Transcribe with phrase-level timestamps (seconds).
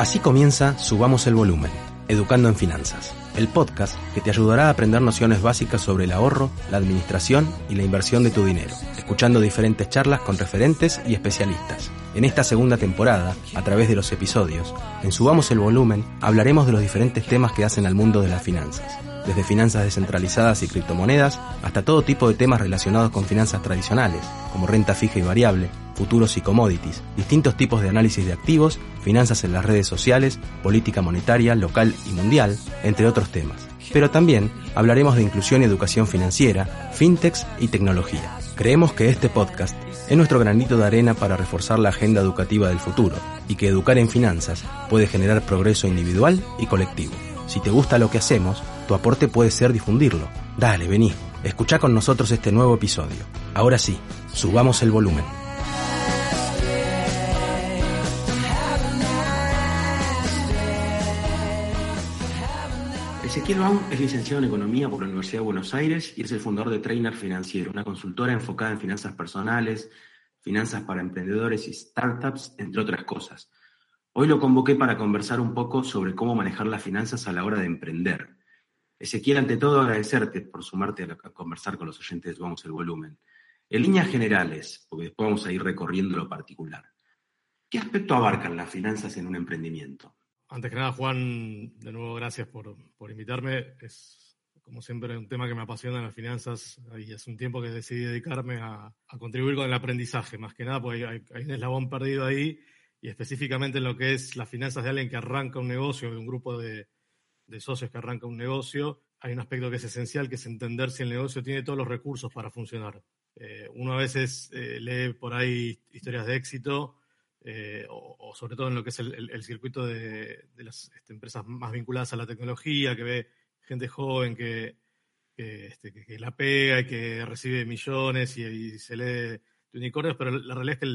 [0.00, 1.70] Así comienza Subamos el Volumen,
[2.08, 6.48] Educando en Finanzas, el podcast que te ayudará a aprender nociones básicas sobre el ahorro,
[6.70, 11.90] la administración y la inversión de tu dinero, escuchando diferentes charlas con referentes y especialistas.
[12.14, 16.72] En esta segunda temporada, a través de los episodios, en Subamos el Volumen hablaremos de
[16.72, 21.38] los diferentes temas que hacen al mundo de las finanzas desde finanzas descentralizadas y criptomonedas
[21.62, 25.68] hasta todo tipo de temas relacionados con finanzas tradicionales, como renta fija y variable,
[26.00, 31.02] futuros y commodities, distintos tipos de análisis de activos, finanzas en las redes sociales, política
[31.02, 33.68] monetaria, local y mundial, entre otros temas.
[33.92, 38.38] Pero también hablaremos de inclusión y educación financiera, fintechs y tecnología.
[38.54, 39.76] Creemos que este podcast
[40.08, 43.98] es nuestro granito de arena para reforzar la agenda educativa del futuro y que educar
[43.98, 47.12] en finanzas puede generar progreso individual y colectivo.
[47.46, 50.28] Si te gusta lo que hacemos, tu aporte puede ser difundirlo.
[50.56, 51.12] Dale, vení,
[51.44, 53.18] escucha con nosotros este nuevo episodio.
[53.52, 53.98] Ahora sí,
[54.32, 55.39] subamos el volumen.
[63.50, 66.38] Ezequiel Baum es licenciado en Economía por la Universidad de Buenos Aires y es el
[66.38, 69.90] fundador de Trainer Financiero, una consultora enfocada en finanzas personales,
[70.38, 73.50] finanzas para emprendedores y startups, entre otras cosas.
[74.12, 77.58] Hoy lo convoqué para conversar un poco sobre cómo manejar las finanzas a la hora
[77.58, 78.36] de emprender.
[78.96, 83.18] Ezequiel, ante todo, agradecerte por sumarte a, conversar con los oyentes Vamos el Volumen.
[83.68, 86.84] En líneas generales, porque después vamos a ir recorriendo lo particular,
[87.68, 90.14] ¿qué aspecto abarcan las finanzas en un emprendimiento?
[90.50, 92.76] Antes que nada, Juan, de nuevo gracias por,
[93.08, 93.76] invitarme.
[93.80, 97.70] Es, como siempre, un tema que me apasiona las finanzas y hace un tiempo que
[97.70, 101.88] decidí dedicarme a, contribuir con el aprendizaje, más que nada, porque hay, hay un eslabón
[101.88, 102.58] perdido ahí
[103.00, 106.18] y específicamente en lo que es las finanzas de alguien que arranca un negocio, de
[106.18, 106.88] un grupo de,
[107.58, 111.02] socios que arranca un negocio, hay un aspecto que es esencial, que es entender si
[111.02, 113.02] el negocio tiene todos los recursos para funcionar.
[113.36, 116.99] Eh, uno a veces eh, lee por ahí historias de éxito,
[117.42, 121.72] eh, o, sobre todo en lo que es el, circuito de, las este, empresas más
[121.72, 123.28] vinculadas a la tecnología, que ve
[123.62, 124.76] gente joven que,
[125.36, 130.74] este, la pega y que recibe millones y, se lee de unicornios, pero la realidad
[130.74, 130.86] es que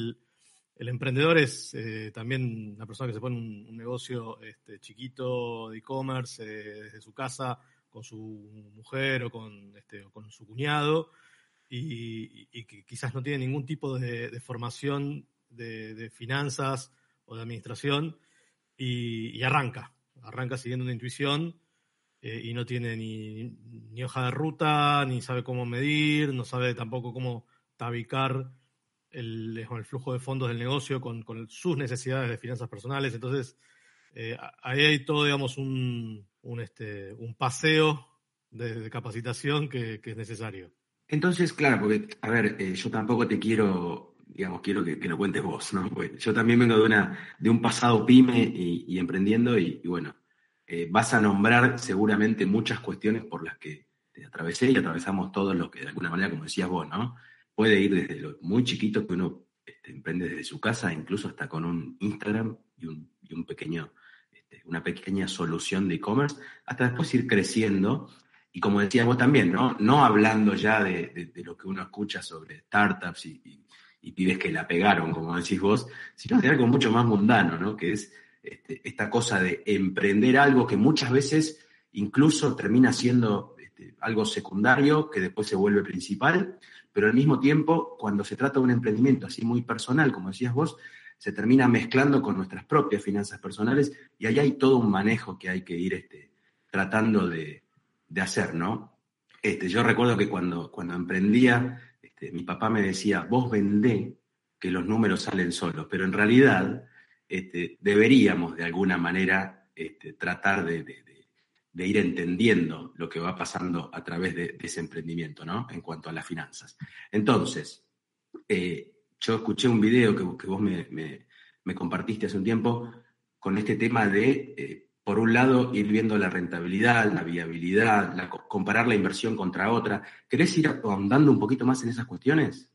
[0.78, 5.80] el, emprendedor es eh, también una persona que se pone un, negocio este, chiquito de
[5.80, 7.58] e-commerce eh, desde su casa
[7.90, 11.12] con su mujer o con, este, con su cuñado
[11.70, 16.92] y, que quizás no tiene ningún tipo de, formación de, finanzas
[17.26, 18.18] o de administración
[18.78, 21.60] y, arranca, arranca siguiendo una intuición
[22.22, 27.14] eh, y no tiene ni, hoja de ruta, ni sabe cómo medir, no sabe tampoco
[27.14, 28.52] cómo tabicar
[29.12, 33.14] el, el flujo de fondos del negocio con, sus necesidades de finanzas personales.
[33.14, 33.58] Entonces,
[34.14, 36.28] eh, ahí hay todo, digamos, un,
[36.60, 38.08] este, un paseo
[38.50, 40.72] de, capacitación que, es necesario.
[41.08, 45.42] Entonces, claro, porque, a ver, eh, yo tampoco te quiero, digamos, quiero que, lo cuentes
[45.42, 45.90] vos, ¿no?
[46.18, 50.16] yo también vengo de, una, de un pasado pyme y, emprendiendo y, bueno,
[50.68, 55.56] eh, vas a nombrar seguramente muchas cuestiones por las que te atravesé y atravesamos todos
[55.56, 57.16] los que de alguna manera, como decías vos, ¿no?
[57.56, 61.48] puede ir desde lo muy chiquito que uno este, emprende desde su casa, incluso hasta
[61.48, 63.92] con un Instagram y un, pequeño,
[64.32, 68.10] este, una pequeña solución de e-commerce, hasta después ir creciendo.
[68.52, 69.76] Y como decías vos también, ¿no?
[69.80, 73.66] No hablando ya de, lo que uno escucha sobre startups y,
[74.12, 77.76] pibes que la pegaron, como decís vos, sino de algo mucho más mundano, ¿no?
[77.76, 83.56] Que es este, esta cosa de emprender algo que muchas veces incluso termina siendo
[84.02, 86.60] algo secundario que después se vuelve principal,
[86.94, 90.54] pero al mismo tiempo, cuando se trata de un emprendimiento así muy personal, como decías
[90.54, 90.78] vos,
[91.18, 95.50] se termina mezclando con nuestras propias finanzas personales y ahí hay todo un manejo que
[95.50, 96.32] hay que ir este,
[96.70, 97.64] tratando de,
[98.22, 98.94] hacer, ¿no?
[99.42, 104.18] Este, yo recuerdo que cuando, cuando emprendía, este, mi papá me decía, vos vendé
[104.58, 106.86] que los números salen solos, pero en realidad
[107.28, 111.04] este, deberíamos de alguna manera este, tratar de,
[111.74, 115.68] ir entendiendo lo que va pasando a través de, ese emprendimiento, ¿no?
[115.70, 116.78] En cuanto a las finanzas.
[117.12, 117.86] Entonces,
[118.48, 121.26] eh, yo escuché un video que, vos me,
[121.76, 122.90] compartiste hace un tiempo
[123.38, 128.88] con este tema de, eh, por un lado, ir viendo la rentabilidad, la viabilidad, comparar
[128.88, 130.04] la inversión contra otra.
[130.28, 132.70] ¿Querés ir ahondando un poquito más en esas cuestiones?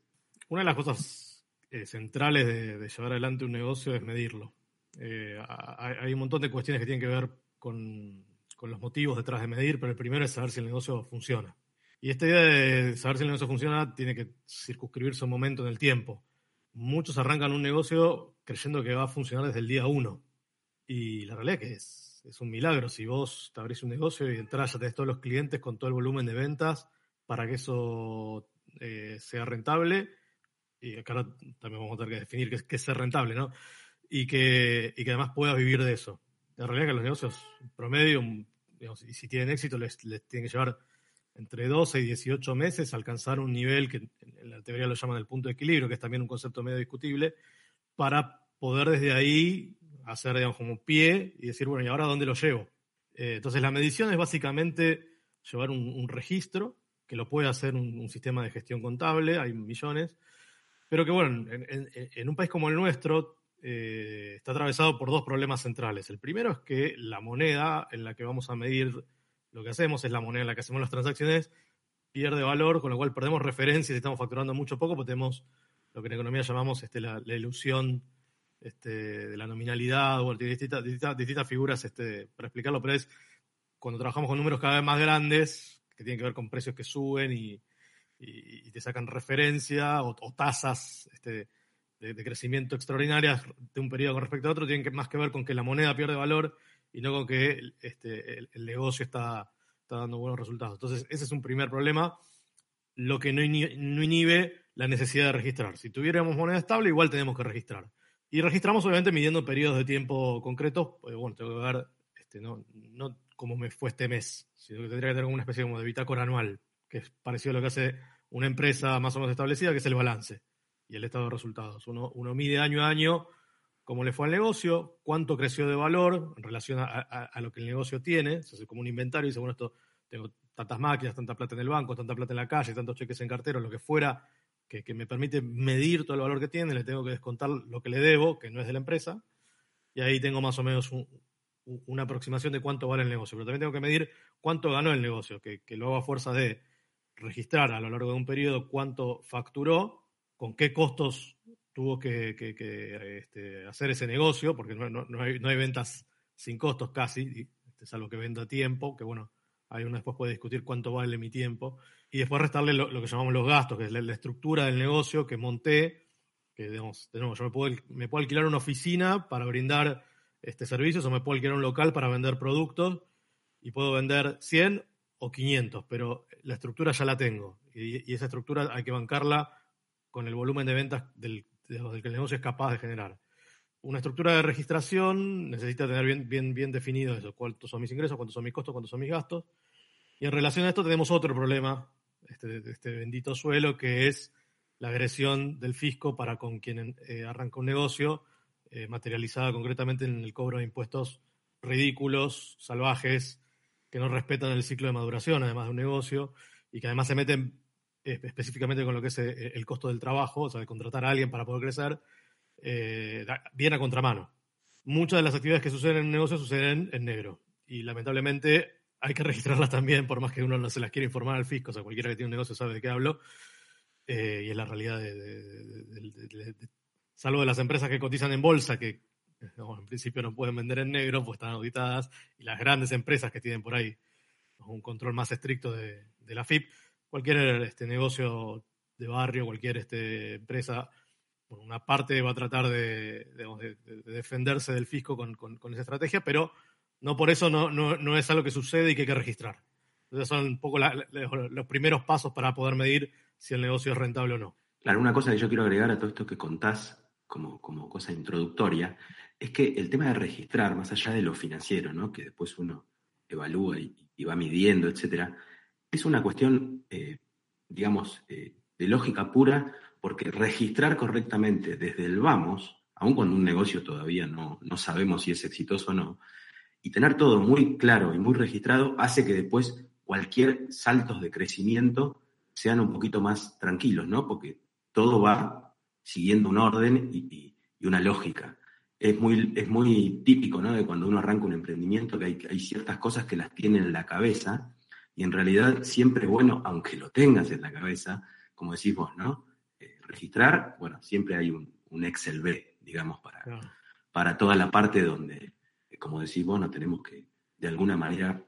[0.49, 4.55] Una de las cosas eh, centrales de, llevar adelante un negocio es medirlo.
[4.97, 7.29] hay un montón de cuestiones que tienen que ver
[7.59, 8.25] con
[8.61, 11.55] con los motivos detrás de medir, pero el primero es saber si el negocio funciona.
[11.99, 15.69] Y esta idea de saber si el negocio funciona tiene que circunscribirse un momento en
[15.69, 16.23] el tiempo.
[16.73, 20.21] Muchos arrancan un negocio creyendo que va a funcionar desde el día uno.
[20.85, 22.89] Y la realidad es que es, es un milagro.
[22.89, 25.87] Si vos te abrís un negocio y entras, ya tenés todos los clientes con todo
[25.87, 26.87] el volumen de ventas
[27.25, 30.09] para que eso eh, sea rentable.
[30.79, 31.13] Y acá
[31.59, 33.51] también vamos a tener que definir qué es, qué es ser rentable, ¿no?
[34.13, 36.21] y que, y que además puedas vivir de eso.
[36.57, 37.47] La realidad que los negocios
[37.77, 40.77] promedio, y si tienen éxito, les, les tienen que llevar
[41.33, 45.27] entre 12 y 18 meses alcanzar un nivel que en la teoría lo llaman el
[45.27, 47.35] punto de equilibrio, que es también un concepto medio discutible,
[47.95, 52.33] para poder desde ahí hacer, digamos, como pie y decir, bueno, ¿y ahora dónde lo
[52.33, 52.67] llevo?
[53.13, 55.05] Eh, entonces, la medición es básicamente
[55.51, 56.77] llevar un, registro,
[57.07, 60.15] que lo puede hacer un, sistema de gestión contable, hay millones,
[60.87, 65.61] pero que, bueno, en, un país como el nuestro eh, está atravesado por dos problemas
[65.61, 66.09] centrales.
[66.09, 69.05] El primero es que la moneda en la que vamos a medir
[69.51, 71.51] lo que hacemos es la moneda en la que hacemos las transacciones,
[72.11, 75.43] pierde valor, con lo cual perdemos referencias y estamos facturando mucho poco, porque tenemos
[75.93, 78.03] lo que en economía llamamos este, la, ilusión
[78.61, 83.09] este, de la nominalidad o distintas, distintas, figuras este, para explicarlo, pero es
[83.79, 86.83] cuando trabajamos con números cada vez más grandes, que tienen que ver con precios que
[86.83, 87.61] suben y,
[88.71, 91.49] te sacan referencia o, tasas este,
[91.99, 93.43] de, crecimiento extraordinarias
[93.73, 95.63] de un periodo con respecto a otro, tienen que, más que ver con que la
[95.63, 96.55] moneda pierde valor
[96.93, 99.51] y no con que este, el, negocio está,
[99.89, 100.75] dando buenos resultados.
[100.75, 102.15] Entonces, ese es un primer problema,
[102.95, 105.77] lo que no inhibe, la necesidad de registrar.
[105.77, 107.89] Si tuviéramos moneda estable, igual tenemos que registrar.
[108.31, 112.65] Y registramos obviamente midiendo periodos de tiempo concretos, pues bueno, tengo que ver este, no,
[112.73, 115.85] no cómo me fue este mes, sino que tendría que tener una especie como de
[115.85, 117.99] bitácora anual, que es parecido a lo que hace
[118.29, 120.41] una empresa más o menos establecida, que es el balance
[120.87, 121.87] y el estado de resultados.
[121.87, 123.27] Uno, uno mide año a año
[123.83, 127.65] cómo le fue al negocio, cuánto creció de valor en relación a, lo que el
[127.65, 129.73] negocio tiene, se hace como un inventario y dice, bueno, esto
[130.07, 133.19] tengo tantas máquinas, tanta plata en el banco, tanta plata en la calle, tantos cheques
[133.19, 134.25] en cartero, lo que fuera,
[134.81, 137.89] que, me permite medir todo el valor que tiene, le tengo que descontar lo que
[137.89, 139.25] le debo, que no es de la empresa,
[139.93, 140.89] y ahí tengo más o menos
[141.65, 144.09] una aproximación de cuánto vale el negocio, pero también tengo que medir
[144.39, 146.61] cuánto ganó el negocio, que, lo hago a fuerza de
[147.15, 150.07] registrar a lo largo de un periodo cuánto facturó,
[150.37, 151.37] con qué costos
[151.73, 152.35] tuvo que,
[153.19, 158.47] este, hacer ese negocio, porque no, hay, ventas sin costos casi, este, salvo que venda
[158.47, 159.31] tiempo, que bueno,
[159.71, 161.77] ahí uno después puede discutir cuánto vale mi tiempo,
[162.11, 165.37] y después restarle lo, que llamamos los gastos, que es la, estructura del negocio que
[165.37, 166.09] monté,
[166.53, 170.03] que digamos, de nuevo, yo me puedo, me puedo alquilar una oficina para brindar
[170.41, 173.01] este, servicios o me puedo alquilar un local para vender productos
[173.61, 174.85] y puedo vender 100
[175.17, 179.57] o 500, pero la estructura ya la tengo y, y esa estructura hay que bancarla
[180.11, 183.17] con el volumen de ventas del, del que el negocio es capaz de generar.
[183.81, 188.15] Una estructura de registración necesita tener bien, bien, bien definido eso, cuántos son mis ingresos,
[188.15, 189.43] cuántos son mis costos, cuántos son mis gastos.
[190.21, 191.89] Y en relación a esto tenemos otro problema,
[192.29, 194.31] este, este bendito suelo, que es
[194.77, 198.23] la agresión del fisco para con quien eh, arranca un negocio,
[198.69, 201.21] eh, materializada concretamente en el cobro de impuestos
[201.63, 203.41] ridículos, salvajes,
[203.89, 206.33] que no respetan el ciclo de maduración, además de un negocio,
[206.71, 207.59] y que además se meten
[208.03, 211.09] específicamente con lo que es eh, el costo del trabajo, o sea, de contratar a
[211.09, 211.99] alguien para poder crecer,
[212.61, 214.29] eh, viene a contramano.
[214.83, 219.13] Muchas de las actividades que suceden en un negocio suceden en negro y lamentablemente hay
[219.13, 221.73] que registrarlas también, por más que uno no se las quiera informar al fisco, o
[221.73, 223.19] sea, cualquiera que tiene un negocio sabe de qué hablo,
[224.07, 226.55] eh, y es la realidad de,
[227.15, 229.01] salvo de las empresas que cotizan en bolsa, que
[229.41, 233.41] en principio no pueden vender en negro, pues están auditadas, y las grandes empresas que
[233.41, 233.97] tienen por ahí
[234.59, 236.69] un control más estricto de, la FIP,
[237.09, 238.63] cualquier este, negocio
[238.97, 240.89] de barrio, cualquier este, empresa,
[241.47, 243.27] por una parte va a tratar de,
[244.05, 245.35] defenderse del fisco con,
[245.73, 246.53] esa estrategia, pero
[247.01, 249.63] no por eso no, no, es algo que sucede y que hay que registrar.
[250.05, 254.35] Entonces son un poco los primeros pasos para poder medir si el negocio es rentable
[254.35, 254.57] o no.
[254.79, 258.11] Claro, una cosa que yo quiero agregar a todo esto que contás como, como cosa
[258.11, 258.97] introductoria,
[259.39, 262.11] es que el tema de registrar, más allá de lo financiero, ¿no?
[262.11, 262.87] que después uno
[263.27, 265.35] evalúa y, y va midiendo, etcétera,
[265.89, 267.17] es una cuestión, eh,
[267.67, 273.83] digamos, eh, de lógica pura, porque registrar correctamente desde el vamos, aun cuando un negocio
[273.83, 276.19] todavía no, no sabemos si es exitoso o no,
[276.81, 282.21] y tener todo muy claro y muy registrado hace que después cualquier saltos de crecimiento
[282.53, 284.27] sean un poquito más tranquilos, ¿no?
[284.27, 284.59] Porque
[284.91, 288.57] todo va siguiendo un orden y, una lógica.
[288.99, 290.71] Es muy, es muy típico, ¿no?
[290.73, 293.91] De cuando uno arranca un emprendimiento, que hay, hay ciertas cosas que las tiene en
[293.91, 294.71] la cabeza
[295.15, 298.21] y en realidad siempre es bueno, aunque lo tengas en la cabeza,
[298.53, 299.45] como decís vos, ¿no?
[299.79, 301.73] Eh, registrar, bueno, siempre hay un,
[302.03, 303.43] Excel B, digamos, para,
[304.11, 305.53] para toda la parte donde,
[306.01, 307.23] como decís vos, no tenemos que,
[307.57, 308.43] de alguna manera,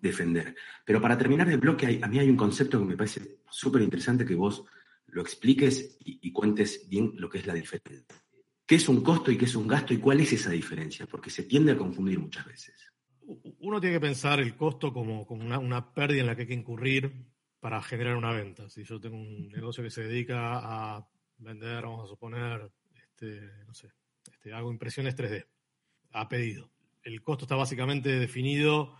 [0.00, 0.56] defender.
[0.84, 4.26] Pero para terminar el bloque, a mí hay un concepto que me parece súper interesante
[4.26, 4.64] que vos
[5.06, 8.04] lo expliques y, cuentes bien lo que es la diferencia.
[8.66, 11.06] ¿Qué es un costo y qué es un gasto y cuál es esa diferencia?
[11.06, 12.92] Porque se tiende a confundir muchas veces
[13.60, 17.12] uno tiene que pensar el costo como, una, pérdida en la que hay que incurrir
[17.60, 18.68] para generar una venta.
[18.68, 21.08] Si yo tengo un negocio que se dedica a
[21.38, 23.92] vender, vamos a suponer, este, no sé,
[24.30, 25.46] Este, hago impresiones 3D
[26.12, 26.71] a pedido.
[27.02, 28.94] El costo está básicamente definido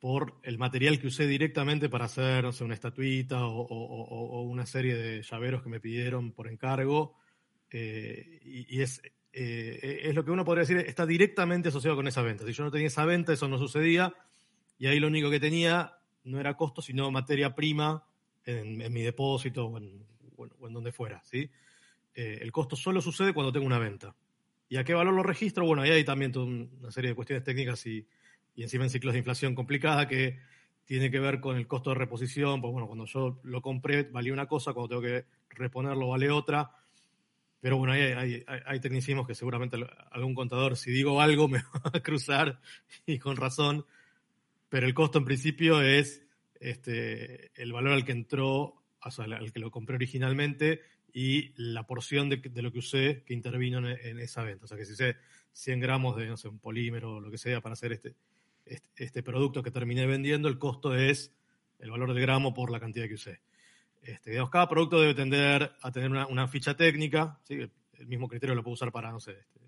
[0.00, 4.96] por el material que usé directamente para hacer, no sé, una estatuita o, una serie
[4.96, 7.16] de llaveros que me pidieron por encargo.
[7.70, 12.22] Eh, y, es, eh, es lo que uno podría decir, está directamente asociado con esa
[12.22, 12.46] venta.
[12.46, 14.14] Si yo no tenía esa venta, eso no sucedía.
[14.78, 18.04] Y ahí lo único que tenía no era costo, sino materia prima
[18.44, 20.06] en, mi depósito o en,
[20.72, 21.22] donde fuera.
[21.24, 21.50] ¿sí?
[22.14, 24.14] Eh, el costo solo sucede cuando tengo una venta.
[24.70, 25.66] ¿Y a qué valor lo registro?
[25.66, 28.06] Bueno, ahí hay también una serie de cuestiones técnicas y,
[28.54, 30.38] y encima en ciclos de inflación complicada que
[30.84, 32.60] tiene que ver con el costo de reposición.
[32.60, 36.70] Pues bueno, cuando yo lo compré valía una cosa, cuando tengo que reponerlo vale otra.
[37.60, 39.76] Pero bueno, hay, hay, tecnicismos que seguramente
[40.12, 42.60] algún contador, si digo algo, me va a cruzar
[43.06, 43.84] y con razón.
[44.68, 46.22] Pero el costo en principio es
[46.60, 50.80] este, el valor al que entró, o sea, al que lo compré originalmente
[51.12, 54.64] y la porción de, lo que usé que intervino en, esa venta.
[54.64, 55.16] O sea, que si usé
[55.52, 58.14] 100 gramos de, no sé, un polímero o lo que sea para hacer este,
[58.64, 61.34] este, este, producto que terminé vendiendo, el costo es
[61.78, 63.40] el valor del gramo por la cantidad que usé.
[64.02, 67.54] Este, digamos, cada producto debe tender a tener una, ficha técnica, ¿sí?
[67.54, 69.60] el mismo criterio lo puedo usar para, no sé, este,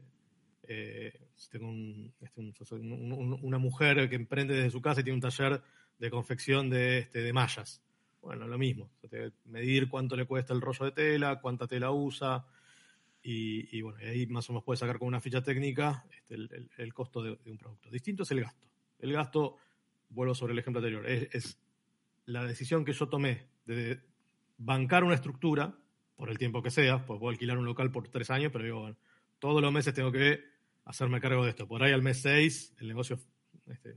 [0.69, 1.13] eh,
[1.51, 1.73] tengo
[2.21, 2.41] este,
[2.81, 5.63] una mujer que emprende desde su casa y tiene un taller
[5.99, 7.83] de confección de, este, de mallas.
[8.23, 8.89] Bueno, lo mismo,
[9.47, 12.47] medir cuánto le cuesta el rollo de tela, cuánta tela usa,
[13.25, 16.37] y, bueno, ahí más o menos puede sacar con una ficha técnica este,
[16.77, 17.91] el, costo de, un producto.
[17.91, 18.67] Distinto es el gasto.
[18.99, 19.57] El gasto,
[20.09, 21.59] vuelvo sobre el ejemplo anterior, es,
[22.27, 24.01] la decisión que yo tomé de
[24.59, 25.77] bancar una estructura,
[26.17, 28.81] por el tiempo que sea, pues puedo alquilar un local por tres años, pero digo,
[28.81, 28.97] bueno,
[29.41, 30.45] todos los meses tengo que
[30.85, 31.67] hacerme cargo de esto.
[31.67, 33.19] Por ahí al mes seis el negocio
[33.67, 33.97] este,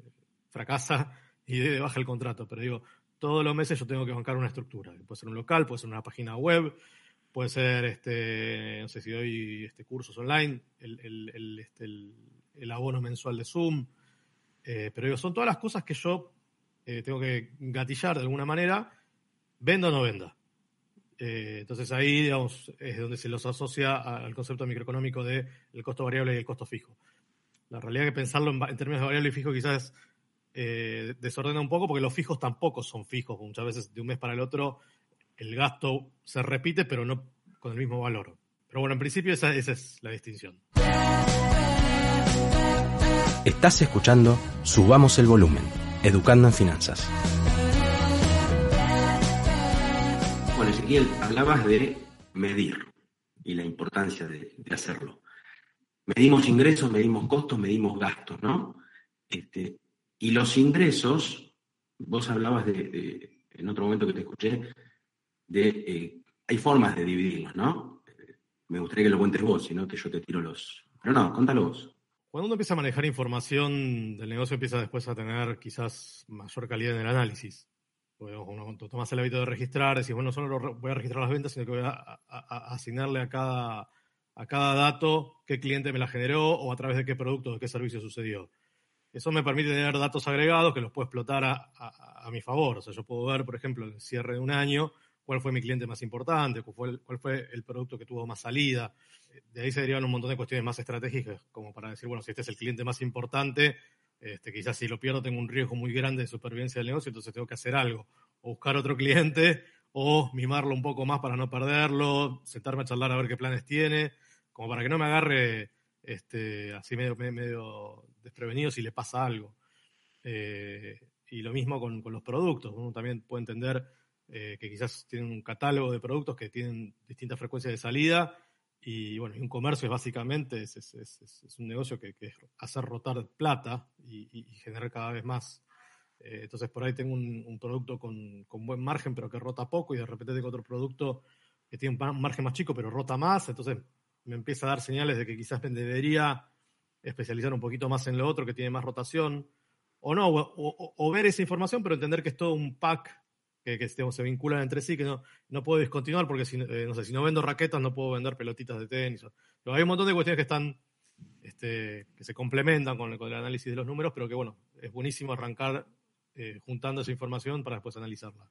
[0.50, 2.84] fracasa y baja el contrato, pero digo,
[3.20, 4.94] todos los meses yo tengo que bancar una estructura.
[5.06, 6.76] Puede ser un local, puede ser una página web,
[7.32, 13.02] puede ser, este, no sé si doy este, cursos online, el, el, este, el abono
[13.02, 13.86] mensual de Zoom.
[14.64, 16.34] Eh, pero digo, son todas las cosas que yo
[16.86, 18.92] eh, tengo que gatillar de alguna manera,
[19.60, 20.36] venda o no venda.
[21.18, 26.04] Eh, entonces ahí, digamos, es donde se los asocia al concepto microeconómico de el costo
[26.04, 26.98] variable y el costo fijo.
[27.70, 29.94] La realidad es que pensarlo en, en términos de variable y fijo quizás
[30.56, 33.40] eh, desordena un poco porque los fijos tampoco son fijos.
[33.40, 34.80] Muchas veces de un mes para el otro
[35.38, 37.26] el gasto se repite, pero no
[37.60, 38.38] con el mismo valor.
[38.68, 40.60] Pero bueno, en principio esa, es la distinción.
[43.44, 45.64] Estás escuchando Subamos el Volumen,
[46.04, 47.08] Educando en Finanzas.
[50.56, 51.98] Bueno, Ezequiel, hablabas de
[52.34, 52.78] medir
[53.44, 55.22] y la importancia de, de hacerlo.
[56.06, 58.78] Medimos ingresos, medimos costos, medimos gastos, ¿no?
[59.30, 59.78] Este,
[60.20, 61.54] y los ingresos,
[61.98, 64.62] vos hablabas de, en otro momento que te escuché,
[65.48, 68.04] de eh, hay formas de dividirlos, ¿no?
[68.68, 70.84] Me gustaría que lo cuentes vos, sino que yo te tiro los.
[71.02, 71.96] Pero no, contalo vos.
[72.32, 76.96] Cuando uno empieza a manejar información del negocio, empieza después a tener quizás mayor calidad
[76.96, 77.70] en el análisis.
[78.18, 81.52] Uno tomas el hábito de registrar, decís, bueno, no solo voy a registrar las ventas,
[81.52, 83.90] sino que voy a, asignarle a cada,
[84.36, 87.60] a cada dato qué cliente me la generó o a través de qué producto, de
[87.60, 88.50] qué servicio sucedió.
[89.16, 92.80] Eso me permite tener datos agregados que los puedo explotar a, mi favor.
[92.80, 94.92] O sea, yo puedo ver, por ejemplo, en el cierre de un año,
[95.24, 98.28] cuál fue mi cliente más importante, cuál fue, el, cuál fue el producto que tuvo
[98.28, 98.94] más salida.
[99.54, 102.32] De ahí se derivan un montón de cuestiones más estratégicas, como para decir, bueno, si
[102.32, 103.78] este es el cliente más importante,
[104.20, 107.34] este, quizás si lo pierdo tengo un riesgo muy grande de supervivencia del negocio, entonces
[107.34, 108.10] tengo que hacer algo.
[108.42, 113.14] O buscar otro cliente, o mimarlo un poco más para no perderlo, sentarme a charlar
[113.14, 114.12] a ver qué planes tiene,
[114.52, 115.72] como para que no me agarre
[116.06, 119.56] este, así medio, medio desprevenido si le pasa algo.
[120.24, 122.74] Eh, y lo mismo con, los productos.
[122.76, 123.86] Uno también puede entender
[124.28, 128.38] eh, que quizás tienen un catálogo de productos que tienen distintas frecuencias de salida.
[128.80, 134.44] Y bueno, un comercio es básicamente es, un negocio que, es hacer rotar plata y,
[134.64, 135.64] generar cada vez más.
[136.20, 139.96] Eh, entonces por ahí tengo un, producto con, con, buen margen pero que rota poco
[139.96, 141.24] y de repente tengo otro producto
[141.68, 143.50] que tiene un margen más chico pero rota más.
[143.50, 143.78] Entonces
[144.26, 146.50] me empieza a dar señales de que quizás me debería
[147.02, 149.48] especializar un poquito más en lo otro que tiene más rotación,
[150.08, 153.10] o no, o, ver esa información, pero entender que es todo un pack
[153.64, 157.06] que, se vinculan entre sí, que no, no puedo discontinuar porque si, eh, no sé,
[157.06, 159.26] si no vendo raquetas no puedo vender pelotitas de tenis.
[159.66, 160.80] Hay un montón de cuestiones que están,
[161.42, 165.34] este, que se complementan con, el análisis de los números, pero que bueno, es buenísimo
[165.34, 165.88] arrancar
[166.36, 168.48] eh, juntando esa información para después analizarla.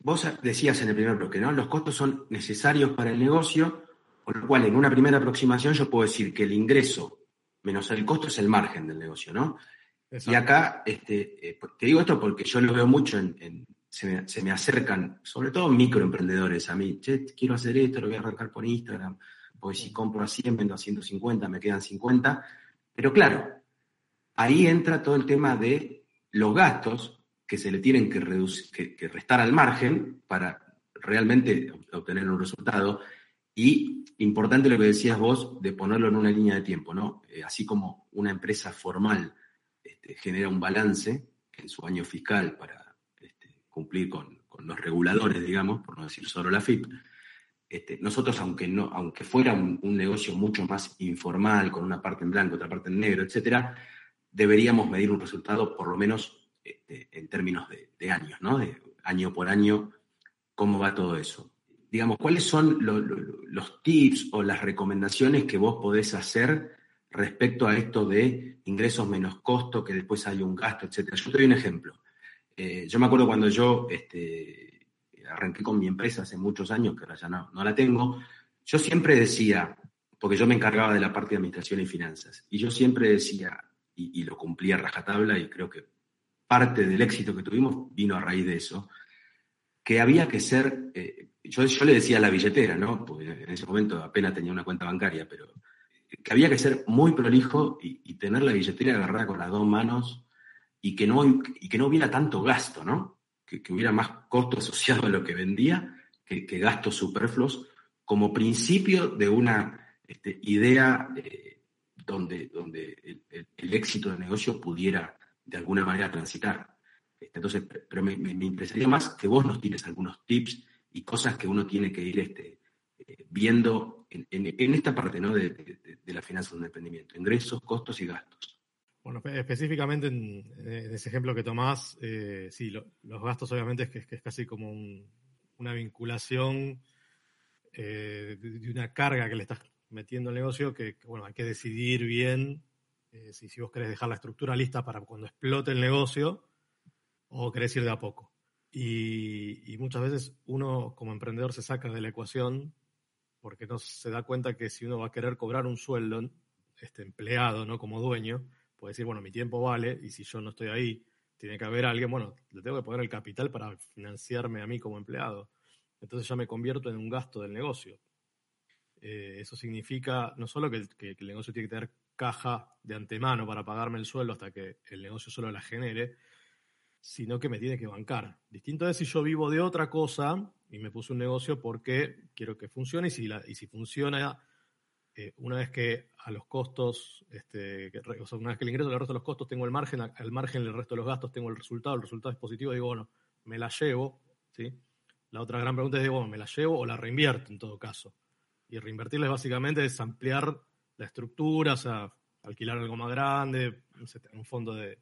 [0.00, 1.52] Vos decías en el primer bloque, ¿no?
[1.52, 3.84] Los costos son necesarios para el negocio,
[4.24, 7.22] con lo cual en una primera aproximación yo puedo decir que el ingreso
[7.62, 9.56] menos el costo es el margen del negocio, ¿no?
[10.10, 14.50] Y acá, este, eh, te digo esto porque yo lo veo mucho en, se, me,
[14.50, 18.66] acercan, sobre todo microemprendedores a mí, che, quiero hacer esto, lo voy a arrancar por
[18.66, 19.16] Instagram,
[19.58, 22.44] porque si compro a 100, vendo a 150, me quedan 50.
[22.94, 23.48] Pero claro,
[24.36, 29.08] ahí entra todo el tema de los gastos que se le tienen que, reducir, que,
[29.08, 33.00] restar al margen para realmente obtener un resultado.
[33.54, 37.22] Y importante lo que decías vos de ponerlo en una línea de tiempo, ¿no?
[37.28, 39.34] Eh, así como una empresa formal
[39.82, 45.84] este, genera un balance en su año fiscal para este, cumplir con, los reguladores, digamos,
[45.84, 46.86] por no decir solo la FIP,
[47.68, 52.30] este, nosotros, aunque, no, aunque fuera un, negocio mucho más informal, con una parte en
[52.30, 53.74] blanco, otra parte en negro, etcétera,
[54.30, 57.68] deberíamos medir un resultado por lo menos en términos
[57.98, 58.58] de, años, ¿no?
[58.58, 59.90] De año por año,
[60.54, 61.51] cómo va todo eso.
[61.92, 66.74] Digamos, ¿cuáles son los tips o las recomendaciones que vos podés hacer
[67.10, 71.18] respecto a esto de ingresos menos costo, que después hay un gasto, etcétera?
[71.18, 71.92] Yo te doy un ejemplo.
[72.56, 74.88] Eh, yo me acuerdo cuando yo este,
[75.28, 78.22] arranqué con mi empresa hace muchos años, que ahora ya no, no la tengo,
[78.64, 79.76] yo siempre decía,
[80.18, 83.62] porque yo me encargaba de la parte de administración y finanzas, y yo siempre decía,
[83.94, 85.84] y, lo cumplía a rajatabla, y creo que
[86.46, 88.88] parte del éxito que tuvimos vino a raíz de eso,
[89.84, 93.04] que había que ser, eh, yo, le decía a la billetera, ¿no?
[93.04, 95.52] Porque en ese momento apenas tenía una cuenta bancaria, pero
[96.22, 100.24] que había que ser muy prolijo y, tener la billetera agarrada con las dos manos
[100.80, 103.18] y que no, y que no hubiera tanto gasto, ¿no?
[103.44, 107.68] Que, hubiera más costo asociado a lo que vendía que, gastos superfluos
[108.04, 111.62] como principio de una este, idea eh,
[111.94, 113.24] donde, donde
[113.56, 116.76] el, éxito del negocio pudiera de alguna manera transitar.
[117.18, 121.48] Este, entonces, pero me, interesaría más que vos nos tienes algunos tips y cosas que
[121.48, 122.60] uno tiene que ir este,
[122.98, 125.34] eh, viendo en, esta parte ¿no?
[125.34, 128.52] de, de la finanza del emprendimiento, ingresos, costos y gastos.
[129.02, 130.44] Bueno, específicamente en,
[130.92, 134.70] ese ejemplo que tomás, eh, sí, los gastos obviamente es que, es, casi como
[135.56, 136.80] una vinculación
[137.72, 139.58] eh, de, una carga que le estás
[139.88, 142.62] metiendo al negocio que, bueno, hay que decidir bien
[143.10, 146.48] eh, si, si, vos querés dejar la estructura lista para cuando explote el negocio
[147.26, 148.31] o querés ir de a poco.
[148.72, 152.72] Y, muchas veces uno como emprendedor se saca de la ecuación
[153.40, 156.30] porque no se da cuenta que si uno va a querer cobrar un sueldo,
[156.80, 157.78] este empleado, ¿no?
[157.78, 161.04] Como dueño, puede decir, bueno, mi tiempo vale y si yo no estoy ahí,
[161.36, 164.78] tiene que haber alguien, bueno, le tengo que poner el capital para financiarme a mí
[164.78, 165.50] como empleado.
[166.00, 167.98] Entonces ya me convierto en un gasto del negocio.
[169.00, 173.64] Eh, eso significa no solo que el, negocio tiene que tener caja de antemano para
[173.64, 176.16] pagarme el sueldo hasta que el negocio solo la genere,
[177.02, 178.38] sino que me tiene que bancar.
[178.48, 182.56] Distinto es si yo vivo de otra cosa y me puse un negocio porque quiero
[182.56, 184.40] que funcione y si, la, y si funciona
[185.16, 188.88] eh, una vez que a los costos, este, o sea, una vez que el ingreso
[188.88, 191.50] resto de los costos tengo el margen, al margen del resto de los gastos tengo
[191.50, 193.10] el resultado, el resultado es positivo, digo, bueno,
[193.44, 194.72] me la llevo, ¿sí?
[195.32, 197.80] La otra gran pregunta es, digo, bueno, ¿me la llevo o la reinvierto en todo
[197.80, 198.14] caso?
[198.68, 200.56] Y reinvertirles básicamente es ampliar
[200.98, 202.12] la estructura, o sea,
[202.44, 203.82] alquilar algo más grande,
[204.32, 204.98] un fondo de,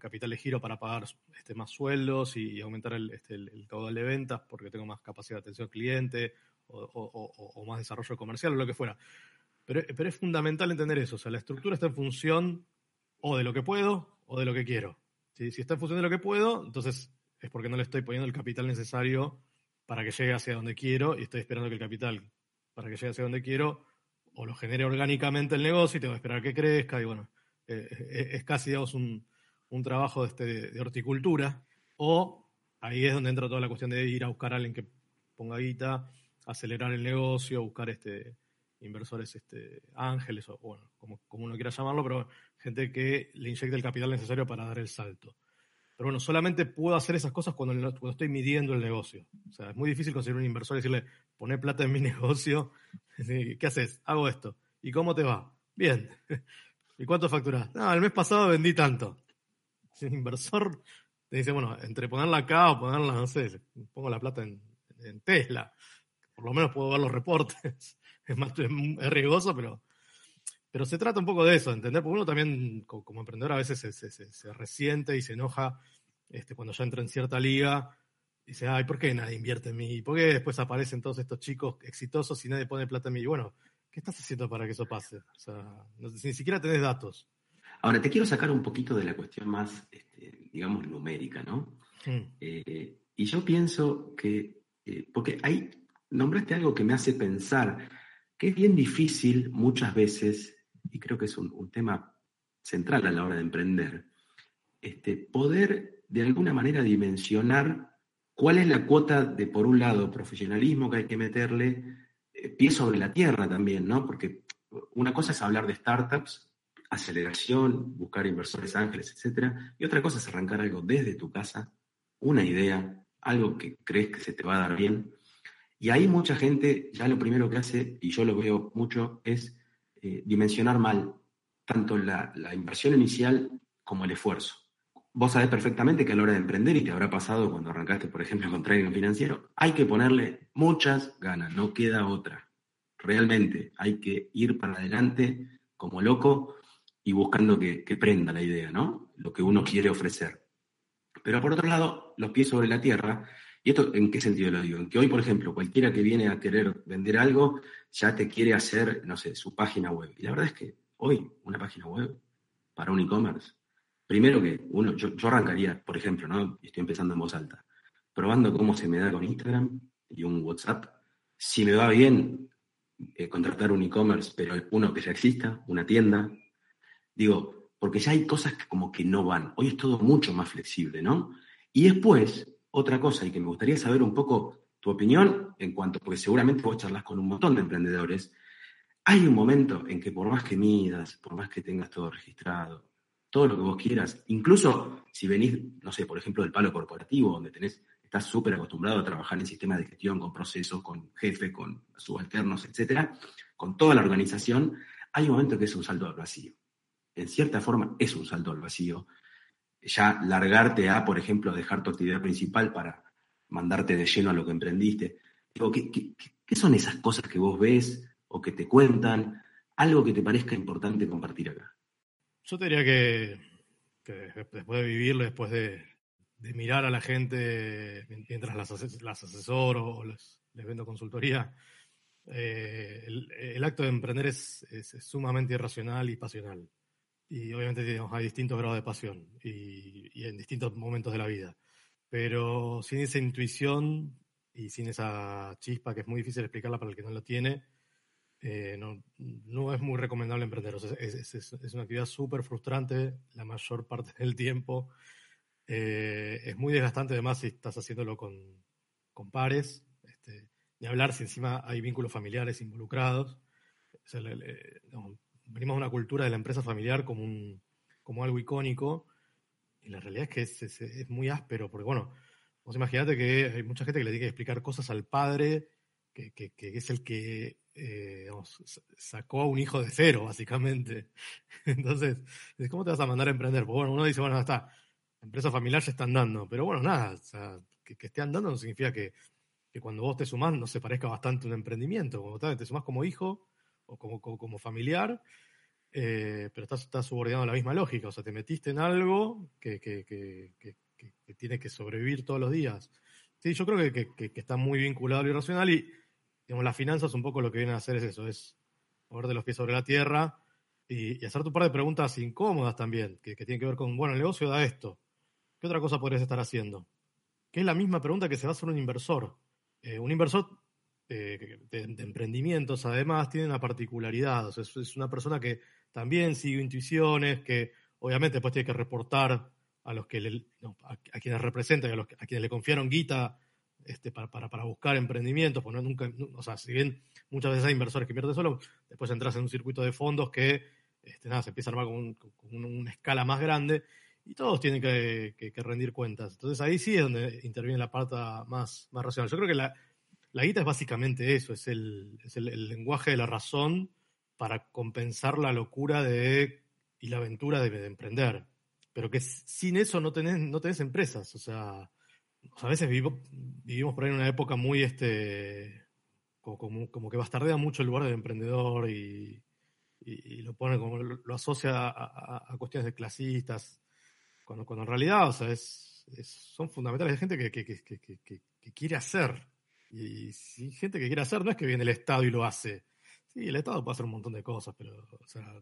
[0.00, 1.04] capital de giro para pagar
[1.36, 5.38] este, más sueldos y, aumentar el, este, el, caudal de ventas porque tengo más capacidad
[5.38, 6.34] de atención al cliente
[6.68, 8.96] o, más desarrollo comercial o lo que fuera.
[9.64, 11.16] Pero, pero, es fundamental entender eso.
[11.16, 12.66] O sea, la estructura está en función
[13.18, 14.98] o de lo que puedo o de lo que quiero.
[15.32, 18.26] Si está en función de lo que puedo, entonces es porque no le estoy poniendo
[18.26, 19.40] el capital necesario
[19.86, 22.22] para que llegue hacia donde quiero y estoy esperando que el capital
[22.72, 23.84] para que llegue hacia donde quiero
[24.34, 27.28] o lo genere orgánicamente el negocio y tengo que esperar que crezca y bueno,
[27.66, 29.26] eh, eh, es casi digamos, un,
[29.74, 31.64] un trabajo de, este, de horticultura
[31.96, 32.48] o
[32.80, 34.86] ahí es donde entra toda la cuestión de ir a buscar a alguien que
[35.34, 36.08] ponga guita
[36.46, 38.36] acelerar el negocio, buscar este,
[38.80, 43.74] inversores este, ángeles, o bueno, como, como uno quiera llamarlo, pero gente que le inyecte
[43.74, 45.34] el capital necesario para dar el salto.
[45.96, 49.26] Pero bueno, solamente puedo hacer esas cosas cuando, cuando estoy midiendo el negocio.
[49.48, 51.04] O sea, es muy difícil conseguir un inversor y decirle,
[51.36, 52.70] poné plata en mi negocio.
[53.16, 54.00] ¿Qué haces?
[54.04, 54.56] Hago esto.
[54.82, 55.52] ¿Y cómo te va?
[55.74, 56.10] Bien.
[56.98, 57.74] ¿Y cuánto facturás?
[57.74, 59.23] No, el mes pasado vendí tanto.
[60.02, 60.82] Un inversor
[61.28, 63.60] te dice, bueno, entre ponerla acá o ponerla, no sé,
[63.92, 64.60] pongo la plata en,
[65.22, 65.70] Tesla
[66.34, 67.98] por lo menos puedo ver los reportes.
[68.26, 69.82] Es más es riesgoso, pero,
[70.70, 73.78] pero se trata un poco de eso, entender, porque uno también como, emprendedor a veces
[73.78, 75.78] se, se, se, resiente y se enoja
[76.30, 77.94] este, cuando ya entra en cierta liga
[78.46, 80.00] y dice, ay, ¿por qué nadie invierte en mí?
[80.00, 83.20] ¿Por qué después aparecen todos estos chicos exitosos y nadie pone plata en mí?
[83.20, 83.54] Y bueno,
[83.90, 85.18] ¿qué estás haciendo para que eso pase?
[85.18, 87.28] O sea, ni siquiera tenés datos.
[87.84, 91.76] Ahora, te quiero sacar un poquito de la cuestión más, este, digamos, numérica, ¿no?
[92.06, 92.32] Hmm.
[92.40, 95.70] Eh, y yo pienso que, eh, porque hay
[96.08, 97.90] nombraste algo que me hace pensar
[98.38, 100.56] que es bien difícil muchas veces,
[100.90, 102.16] y creo que es un, tema
[102.62, 104.06] central a la hora de emprender,
[104.80, 107.98] este, poder de alguna manera dimensionar
[108.32, 111.98] cuál es la cuota de, por un lado, profesionalismo que hay que meterle,
[112.32, 114.06] eh, pie sobre la tierra también, ¿no?
[114.06, 114.44] Porque
[114.94, 116.53] una cosa es hablar de startups,
[116.94, 121.72] aceleración, buscar inversores ángeles, etcétera, y otra cosa es arrancar algo desde tu casa,
[122.20, 125.12] una idea, algo que crees que se te va a dar bien.
[125.78, 129.56] Y ahí mucha gente ya lo primero que hace, y yo lo veo mucho, es
[130.00, 131.14] eh, dimensionar mal
[131.64, 133.50] tanto la, la inversión inicial
[133.82, 134.54] como el esfuerzo.
[135.12, 138.08] Vos sabés perfectamente que a la hora de emprender, y te habrá pasado cuando arrancaste,
[138.08, 142.48] por ejemplo, con trading financiero, hay que ponerle muchas ganas, no queda otra.
[142.98, 146.56] Realmente hay que ir para adelante como loco
[147.04, 149.12] y buscando que, que prenda la idea, ¿no?
[149.16, 150.42] Lo que uno quiere ofrecer.
[151.22, 153.24] Pero por otro lado, los pies sobre la tierra,
[153.62, 154.78] ¿y esto en qué sentido lo digo?
[154.78, 157.60] En que hoy, por ejemplo, cualquiera que viene a querer vender algo
[157.92, 160.12] ya te quiere hacer, no sé, su página web.
[160.18, 162.20] Y la verdad es que hoy una página web
[162.74, 163.52] para un e-commerce,
[164.06, 166.58] primero que uno, yo, arrancaría, por ejemplo, ¿no?
[166.62, 167.64] Estoy empezando en voz alta,
[168.12, 170.86] probando cómo se me da con Instagram y un WhatsApp.
[171.36, 172.50] Si me va bien,
[173.14, 176.30] eh, contratar un e-commerce, pero uno que ya exista, una tienda.
[177.14, 179.52] Digo, porque ya hay cosas que como que no van.
[179.56, 181.36] Hoy es todo mucho más flexible, ¿no?
[181.72, 185.98] Y después, otra cosa, y que me gustaría saber un poco tu opinión en cuanto,
[185.98, 188.32] porque seguramente vos charlas con un montón de emprendedores,
[189.04, 192.86] hay un momento en que por más que midas, por más que tengas todo registrado,
[193.28, 197.32] todo lo que vos quieras, incluso si venís, no sé, por ejemplo, del palo corporativo,
[197.32, 201.52] donde tenés, estás súper acostumbrado a trabajar en sistemas de gestión, con procesos, con jefes,
[201.52, 203.12] con subalternos, etcétera,
[203.56, 204.78] con toda la organización,
[205.12, 206.54] hay un momento que es un salto al vacío
[207.14, 209.06] en cierta forma es un salto al vacío.
[209.82, 213.04] Ya largarte a, por ejemplo, dejar tu actividad principal para
[213.48, 215.18] mandarte de lleno a lo que emprendiste.
[215.52, 219.42] ¿qué, son esas cosas que vos ves o que te cuentan?
[219.76, 221.76] Algo que te parezca importante compartir acá.
[222.44, 223.40] Yo te diría que,
[224.52, 225.82] después de vivirlo, después de,
[226.54, 231.54] mirar a la gente mientras las, asesoro o les, vendo consultoría,
[232.26, 234.66] eh, el, acto de emprender es,
[235.00, 236.68] sumamente irracional y pasional
[237.28, 241.56] y obviamente hay distintos grados de pasión y, en distintos momentos de la vida.
[242.08, 244.18] Pero sin esa intuición
[244.52, 247.64] y sin esa chispa que es muy difícil explicarla para el que no lo tiene,
[248.40, 250.76] eh, no, no, es muy recomendable emprender.
[250.76, 254.90] es, es, es, una actividad súper frustrante la mayor parte del tiempo.
[255.66, 258.62] Eh, es muy desgastante además si estás haciéndolo con,
[259.14, 259.82] con pares.
[260.02, 260.46] Este,
[260.78, 263.38] ni hablar si encima hay vínculos familiares involucrados.
[263.92, 264.20] O sea,
[265.46, 267.62] venimos de una cultura de la empresa familiar como, un,
[268.02, 269.06] como algo icónico,
[269.82, 272.12] y la realidad es que es, es, muy áspero, porque bueno,
[272.64, 275.68] vos imaginate que hay mucha gente que le tiene que explicar cosas al padre,
[276.12, 278.28] que, que, que es el que eh,
[278.96, 281.10] sacó a un hijo de cero, básicamente.
[281.66, 282.16] Entonces,
[282.70, 283.64] ¿cómo te vas a mandar a emprender?
[283.64, 284.68] Pues bueno, uno dice, bueno, está,
[285.20, 288.56] la empresa familiar ya está andando, pero bueno, nada, o sea, que, esté andando no
[288.56, 289.12] significa que,
[289.70, 292.22] que cuando vos te sumás no se parezca bastante un emprendimiento.
[292.22, 293.48] Cuando te sumás como hijo,
[293.86, 295.22] o como, como, familiar,
[295.92, 298.08] eh, pero estás, estás, subordinado a la misma lógica.
[298.08, 302.90] O sea, te metiste en algo que, que, que, tiene que sobrevivir todos los días.
[303.38, 305.90] Sí, yo creo que, está muy vinculado a lo irracional y
[306.46, 308.56] digamos, las finanzas un poco lo que vienen a hacer es eso, es
[309.22, 310.38] de los pies sobre la tierra
[310.88, 314.14] y, y hacerte un par de preguntas incómodas también, que, tienen que ver con, bueno,
[314.14, 314.98] el negocio da esto.
[315.58, 316.86] ¿Qué otra cosa podrías estar haciendo?
[317.50, 319.38] Que es la misma pregunta que se va a hacer un inversor.
[319.82, 320.48] Eh, un inversor
[321.08, 324.48] eh, de, emprendimientos, además, tiene una particularidad.
[324.58, 325.60] es, una persona que
[325.92, 329.50] también sigue intuiciones, que obviamente después tiene que reportar
[329.84, 330.46] a los que
[331.12, 333.38] a, quienes representan, a, los, a quienes le confiaron guita
[333.84, 338.08] este, para, para, buscar emprendimientos, pues nunca, o sea, si bien muchas veces hay inversores
[338.08, 340.62] que pierden solo, después entras en un circuito de fondos que
[341.02, 342.16] este, nada, se empieza a armar con,
[342.50, 343.84] una escala más grande
[344.24, 346.32] y todos tienen que, que, rendir cuentas.
[346.32, 349.28] Entonces ahí sí es donde interviene la parte más, más racional.
[349.28, 349.74] Yo creo que la,
[350.34, 352.18] la guita es básicamente eso, es el,
[352.68, 353.92] lenguaje de la razón
[354.36, 356.64] para compensar la locura de,
[356.98, 358.44] y la aventura de, emprender.
[358.92, 361.32] Pero que sin eso no tenés, no tenés empresas.
[361.36, 361.88] O sea,
[362.62, 365.86] a veces vivimos por ahí en una época muy, este,
[366.40, 369.40] como, como, que bastardea mucho el lugar del emprendedor y,
[370.42, 373.80] lo pone como, lo, asocia a, cuestiones de clasistas,
[374.44, 377.12] cuando, cuando en realidad, o sea, es, son fundamentales.
[377.12, 379.53] Hay gente que, que quiere hacer,
[379.94, 382.84] y si gente que quiere hacer, no es que viene el Estado y lo hace.
[383.26, 385.54] Sí, el Estado puede hacer un montón de cosas, pero o sea,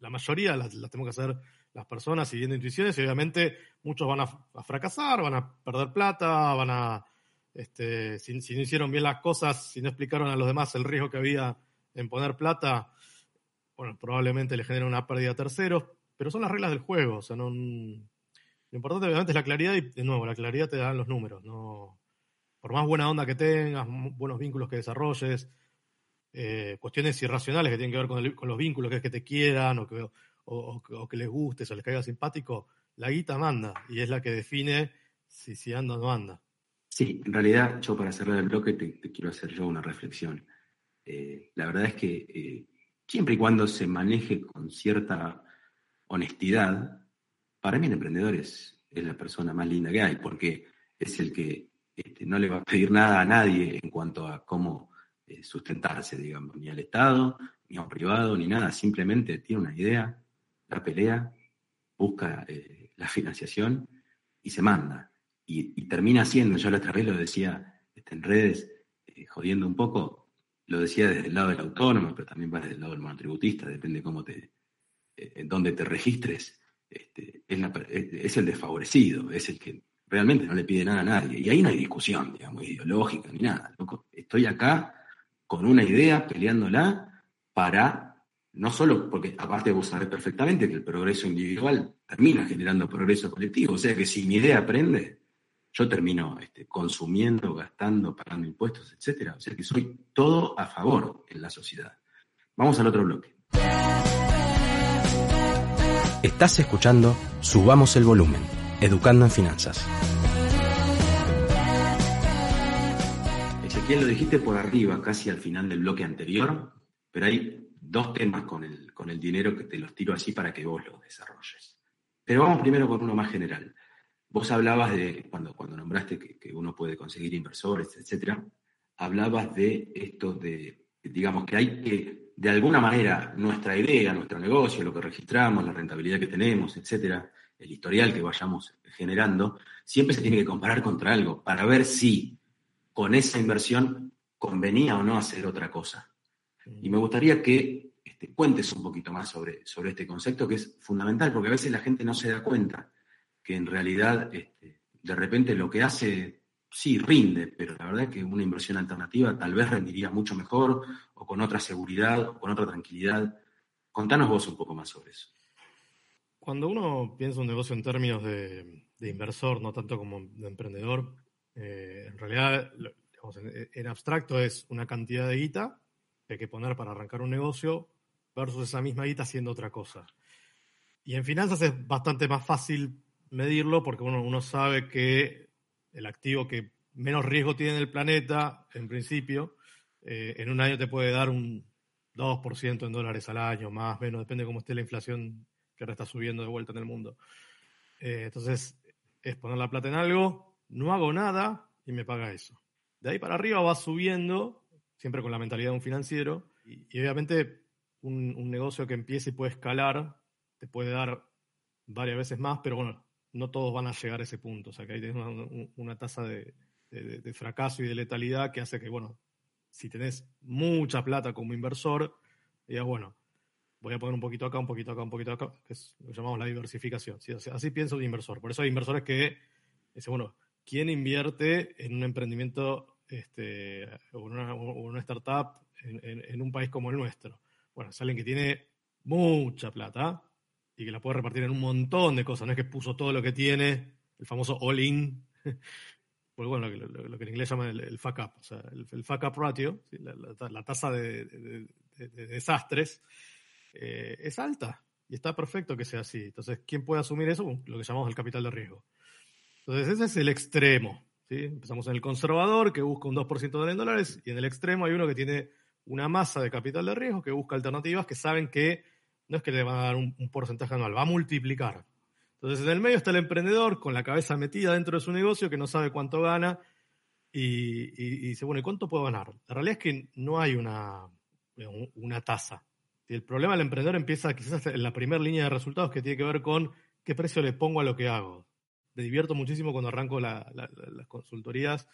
[0.00, 1.38] la mayoría las, tenemos que hacer
[1.74, 4.26] las personas siguiendo intuiciones y obviamente muchos van a,
[4.62, 7.04] fracasar, van a perder plata, van a,
[7.52, 11.10] este, si, no hicieron bien las cosas, si no explicaron a los demás el riesgo
[11.10, 11.58] que había
[11.94, 12.92] en poner plata,
[13.76, 15.84] bueno, probablemente le genera una pérdida a terceros,
[16.16, 19.74] pero son las reglas del juego, o sea, no, lo importante obviamente es la claridad
[19.74, 21.98] y de nuevo, la claridad te dan los números, no
[22.66, 25.48] por más buena onda que tengas, buenos vínculos que desarrolles,
[26.32, 29.78] eh, cuestiones irracionales que tienen que ver con, los vínculos, que es que te quieran
[29.78, 34.32] o que, les gustes o les caiga simpático, la guita manda y es la que
[34.32, 34.90] define
[35.28, 36.42] si, si anda o no anda.
[36.88, 40.44] Sí, en realidad yo para cerrar el bloque te, quiero hacer yo una reflexión.
[41.04, 42.66] Eh, la verdad es que eh,
[43.06, 45.40] siempre y cuando se maneje con cierta
[46.08, 47.00] honestidad,
[47.60, 50.66] para mí el emprendedor es, la persona más linda que hay, porque
[50.98, 54.44] es el que este, no le va a pedir nada a nadie en cuanto a
[54.44, 54.90] cómo
[55.26, 59.74] eh, sustentarse, digamos, ni al Estado, ni a un privado, ni nada, simplemente tiene una
[59.74, 60.22] idea,
[60.68, 61.32] la pelea,
[61.96, 62.46] busca
[62.96, 63.88] la financiación
[64.42, 65.10] y se manda.
[65.46, 68.70] Y, termina siendo, yo la otra vez lo decía este, en redes,
[69.06, 70.28] eh, jodiendo un poco,
[70.66, 73.66] lo decía desde el lado del autónomo, pero también va desde el lado del monotributista,
[73.66, 74.50] depende cómo te,
[75.16, 80.64] eh, en dónde te registres, este, es, el desfavorecido, es el que realmente no le
[80.64, 81.40] pide nada a nadie.
[81.40, 83.74] Y ahí no hay discusión, digamos, ideológica ni nada.
[84.12, 84.94] Estoy acá
[85.46, 88.22] con una idea, peleándola para,
[88.54, 93.74] no solo porque aparte vos sabés perfectamente que el progreso individual termina generando progreso colectivo,
[93.74, 95.20] o sea que si mi idea aprende,
[95.72, 99.34] yo termino este, consumiendo, gastando, pagando impuestos, etcétera.
[99.36, 101.98] O sea que soy todo a favor en la sociedad.
[102.56, 103.36] Vamos al otro bloque.
[106.22, 108.40] Estás escuchando Subamos el Volumen,
[108.78, 109.86] Educando en Finanzas.
[113.64, 116.74] Ezequiel, lo dijiste por arriba, casi al final del bloque anterior,
[117.10, 120.52] pero hay dos temas con el, con el dinero que te los tiro así para
[120.52, 121.78] que vos los desarrolles.
[122.22, 123.74] Pero vamos primero con uno más general.
[124.28, 128.44] Vos hablabas de, cuando, cuando nombraste que, uno puede conseguir inversores, etcétera,
[128.98, 134.84] hablabas de esto de, digamos, que hay que, de alguna manera, nuestra idea, nuestro negocio,
[134.84, 140.22] lo que registramos, la rentabilidad que tenemos, etcétera, el historial que vayamos generando, siempre se
[140.22, 142.38] tiene que comparar contra algo para ver si
[142.92, 146.10] con esa inversión convenía o no hacer otra cosa.
[146.82, 150.76] Y me gustaría que este, cuentes un poquito más sobre, sobre este concepto que es
[150.80, 152.92] fundamental, porque a veces la gente no se da cuenta
[153.42, 158.10] que en realidad este, de repente lo que hace sí rinde, pero la verdad es
[158.10, 160.82] que una inversión alternativa tal vez rendiría mucho mejor
[161.14, 163.38] o con otra seguridad o con otra tranquilidad.
[163.92, 165.28] Contanos vos un poco más sobre eso.
[166.46, 171.12] Cuando uno piensa un negocio en términos de, inversor, no tanto como de emprendedor,
[171.56, 172.70] eh, en realidad,
[173.72, 175.80] en, abstracto es una cantidad de guita
[176.24, 177.88] que hay que poner para arrancar un negocio
[178.36, 180.06] versus esa misma guita haciendo otra cosa.
[181.02, 185.48] Y en finanzas es bastante más fácil medirlo porque uno, uno sabe que
[185.94, 189.56] el activo que menos riesgo tiene en el planeta, en principio,
[190.02, 191.66] eh, en un año te puede dar un
[192.14, 195.44] 2% en dólares al año, más, menos, depende de cómo esté la inflación
[195.76, 197.16] que ahora está subiendo de vuelta en el mundo.
[198.00, 198.78] Eh, entonces,
[199.22, 202.60] es poner la plata en algo, no hago nada y me paga eso.
[203.00, 204.64] De ahí para arriba va subiendo,
[204.96, 207.64] siempre con la mentalidad de un financiero, y, obviamente
[208.00, 210.20] un, un, negocio que empiece y puede escalar,
[210.58, 211.24] te puede dar
[211.86, 214.70] varias veces más, pero bueno, no todos van a llegar a ese punto.
[214.70, 215.16] O sea, que ahí tenés
[215.76, 216.54] una, tasa de,
[217.34, 219.18] fracaso y de letalidad que hace que, bueno,
[219.70, 222.16] si tenés mucha plata como inversor,
[222.66, 223.16] digas, bueno,
[223.86, 226.08] voy a poner un poquito acá, un poquito acá, un poquito acá, que es lo
[226.08, 227.18] que llamamos la diversificación.
[227.52, 228.40] así piensa un inversor.
[228.40, 229.38] Por eso hay inversores que
[229.94, 236.50] dicen, bueno, ¿quién invierte en un emprendimiento este, o, una, una startup en, en, un
[236.50, 237.40] país como el nuestro?
[237.74, 238.66] Bueno, es alguien que tiene
[239.04, 240.20] mucha plata,
[240.76, 242.46] y que la puede repartir en un montón de cosas.
[242.46, 245.24] No es que puso todo lo que tiene, el famoso all-in,
[246.36, 250.62] bueno, lo, que en inglés llaman el, fuck up, o sea, el, up ratio, la,
[250.62, 253.02] tasa de, desastres,
[253.80, 256.24] eh, es alta y está perfecto que sea así.
[256.24, 257.44] Entonces, ¿quién puede asumir eso?
[257.66, 258.84] lo que llamamos el capital de riesgo.
[259.60, 261.04] Entonces, ese es el extremo.
[261.28, 261.44] ¿sí?
[261.44, 264.92] Empezamos en el conservador, que busca un 2% de dólares, y en el extremo hay
[264.92, 265.50] uno que tiene
[265.84, 268.84] una masa de capital de riesgo, que busca alternativas que saben que
[269.28, 271.84] no es que le va a dar un, porcentaje anual, va a multiplicar.
[272.34, 275.50] Entonces, en el medio está el emprendedor con la cabeza metida dentro de su negocio
[275.50, 276.60] que no sabe cuánto gana
[277.32, 277.90] y,
[278.28, 279.32] dice, bueno, ¿y cuánto puedo ganar?
[279.46, 281.08] La realidad es que no hay una,
[281.94, 282.62] una tasa.
[283.08, 286.24] El problema del emprendedor empieza quizás en la primera línea de resultados que tiene que
[286.24, 286.72] ver con
[287.04, 288.46] qué precio le pongo a lo que hago.
[288.94, 290.48] Me divierto muchísimo cuando arranco las
[291.08, 291.86] consultorías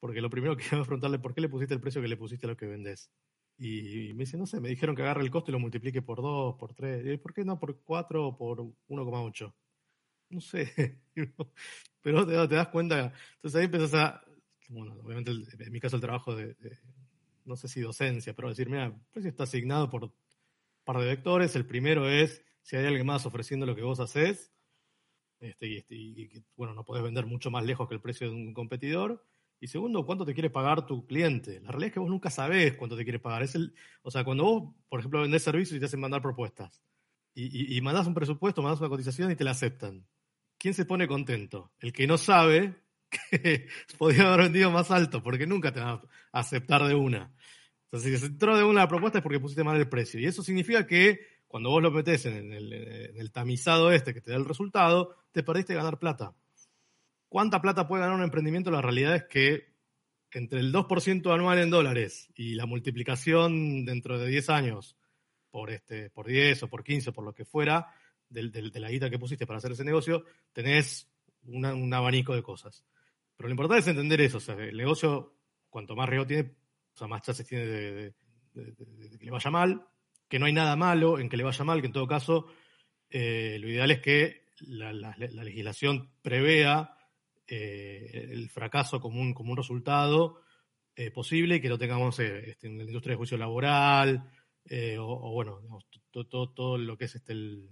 [0.00, 2.16] porque lo primero que quiero es preguntarle por qué le pusiste el precio que le
[2.16, 3.10] pusiste a lo que vendes.
[3.58, 6.22] Y me dice, no sé, me dijeron que agarre el costo y lo multiplique por
[6.22, 7.18] 2, por 3.
[7.20, 9.52] ¿Por qué no por 4 o por 1,8?
[10.30, 11.00] No sé.
[12.02, 13.12] Pero te, das cuenta.
[13.34, 14.22] Entonces ahí empiezas a,
[14.68, 16.56] bueno, obviamente en mi caso el trabajo de,
[17.44, 20.12] no sé si docencia, pero decir, mira, pues está asignado por
[20.92, 21.54] par de vectores.
[21.54, 24.52] El primero es si hay alguien más ofreciendo lo que vos haces.
[25.38, 28.34] Este, y, este, y, bueno, no podés vender mucho más lejos que el precio de
[28.34, 29.24] un competidor.
[29.60, 31.60] Y segundo, cuánto te quiere pagar tu cliente.
[31.60, 33.44] La realidad es que vos nunca sabés cuánto te quiere pagar.
[33.44, 33.72] Es el,
[34.02, 36.82] o sea, cuando vos, por ejemplo, vendés servicios y te hacen mandar propuestas,
[37.34, 40.04] y, y, mandás un presupuesto, mandás una cotización y te la aceptan.
[40.58, 41.72] ¿Quién se pone contento?
[41.78, 42.82] El que no sabe
[43.30, 47.32] que podía haber vendido más alto, porque nunca te va a aceptar de una.
[47.92, 50.20] Entonces, si se entró de una propuesta es porque pusiste mal el precio.
[50.20, 54.36] Y eso significa que cuando vos lo metés en el, tamizado este que te da
[54.36, 56.32] el resultado, te perdiste ganar plata.
[57.28, 58.70] ¿Cuánta plata puede ganar un emprendimiento?
[58.70, 59.74] La realidad es que
[60.30, 64.96] entre el 2% anual en dólares y la multiplicación dentro de 10 años
[65.50, 67.92] por, este, por 10 o por 15 o por lo que fuera
[68.28, 71.10] de, la guita que pusiste para hacer ese negocio, tenés
[71.42, 72.84] un abanico de cosas.
[73.40, 74.36] Pero lo importante es entender eso.
[74.36, 75.34] O sea, el negocio,
[75.70, 76.54] cuanto más riesgo tiene,
[76.94, 78.14] o sea, más chances tiene de,
[78.54, 79.86] que le vaya mal,
[80.28, 82.46] que no hay nada malo en que le vaya mal, que en todo caso
[83.08, 86.96] eh, lo ideal es que la legislación prevea
[87.46, 90.42] eh, el fracaso como un, como un resultado
[90.94, 94.30] eh, posible y que lo tengamos este, en la industria de juicio laboral
[94.98, 95.60] o, bueno,
[96.12, 97.70] todo, todo, lo que es este, el,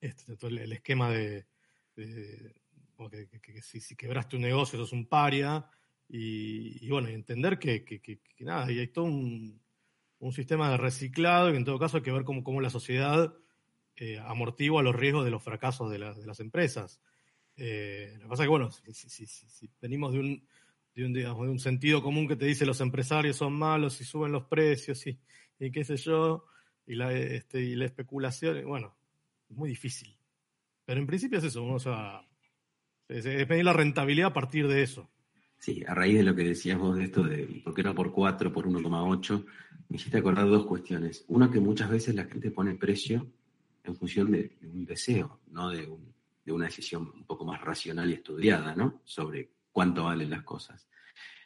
[0.00, 1.46] este, el esquema de,
[1.94, 5.68] que, si, quebraste un negocio sos un paria
[6.08, 9.60] y, bueno, entender que, nada, hay todo un,
[10.32, 13.34] sistema de reciclado y en todo caso hay que ver cómo, cómo la sociedad
[14.24, 17.00] amortigua los riesgos de los fracasos de, de las empresas.
[17.60, 19.28] Eh, lo que pasa es que, bueno, si,
[19.80, 20.42] venimos de un,
[20.94, 25.04] de un, sentido común que te dice los empresarios son malos y suben los precios
[25.08, 25.18] y,
[25.58, 26.44] y qué sé yo,
[26.86, 28.96] y la, este, y la especulación, bueno,
[29.50, 30.16] es muy difícil.
[30.84, 32.22] Pero en principio es eso, o sea,
[33.08, 35.10] es, pedir la rentabilidad a partir de eso.
[35.58, 38.12] Sí, a raíz de lo que decías vos de esto de por qué no por
[38.12, 39.44] 4, por 1,8,
[39.88, 41.24] me hiciste acordar dos cuestiones.
[41.28, 43.26] Una que muchas veces la gente pone precio
[43.84, 46.12] en función de un deseo, no de un,
[46.48, 49.02] de una decisión un poco más racional y estudiada, ¿no?
[49.04, 50.88] Sobre cuánto valen las cosas.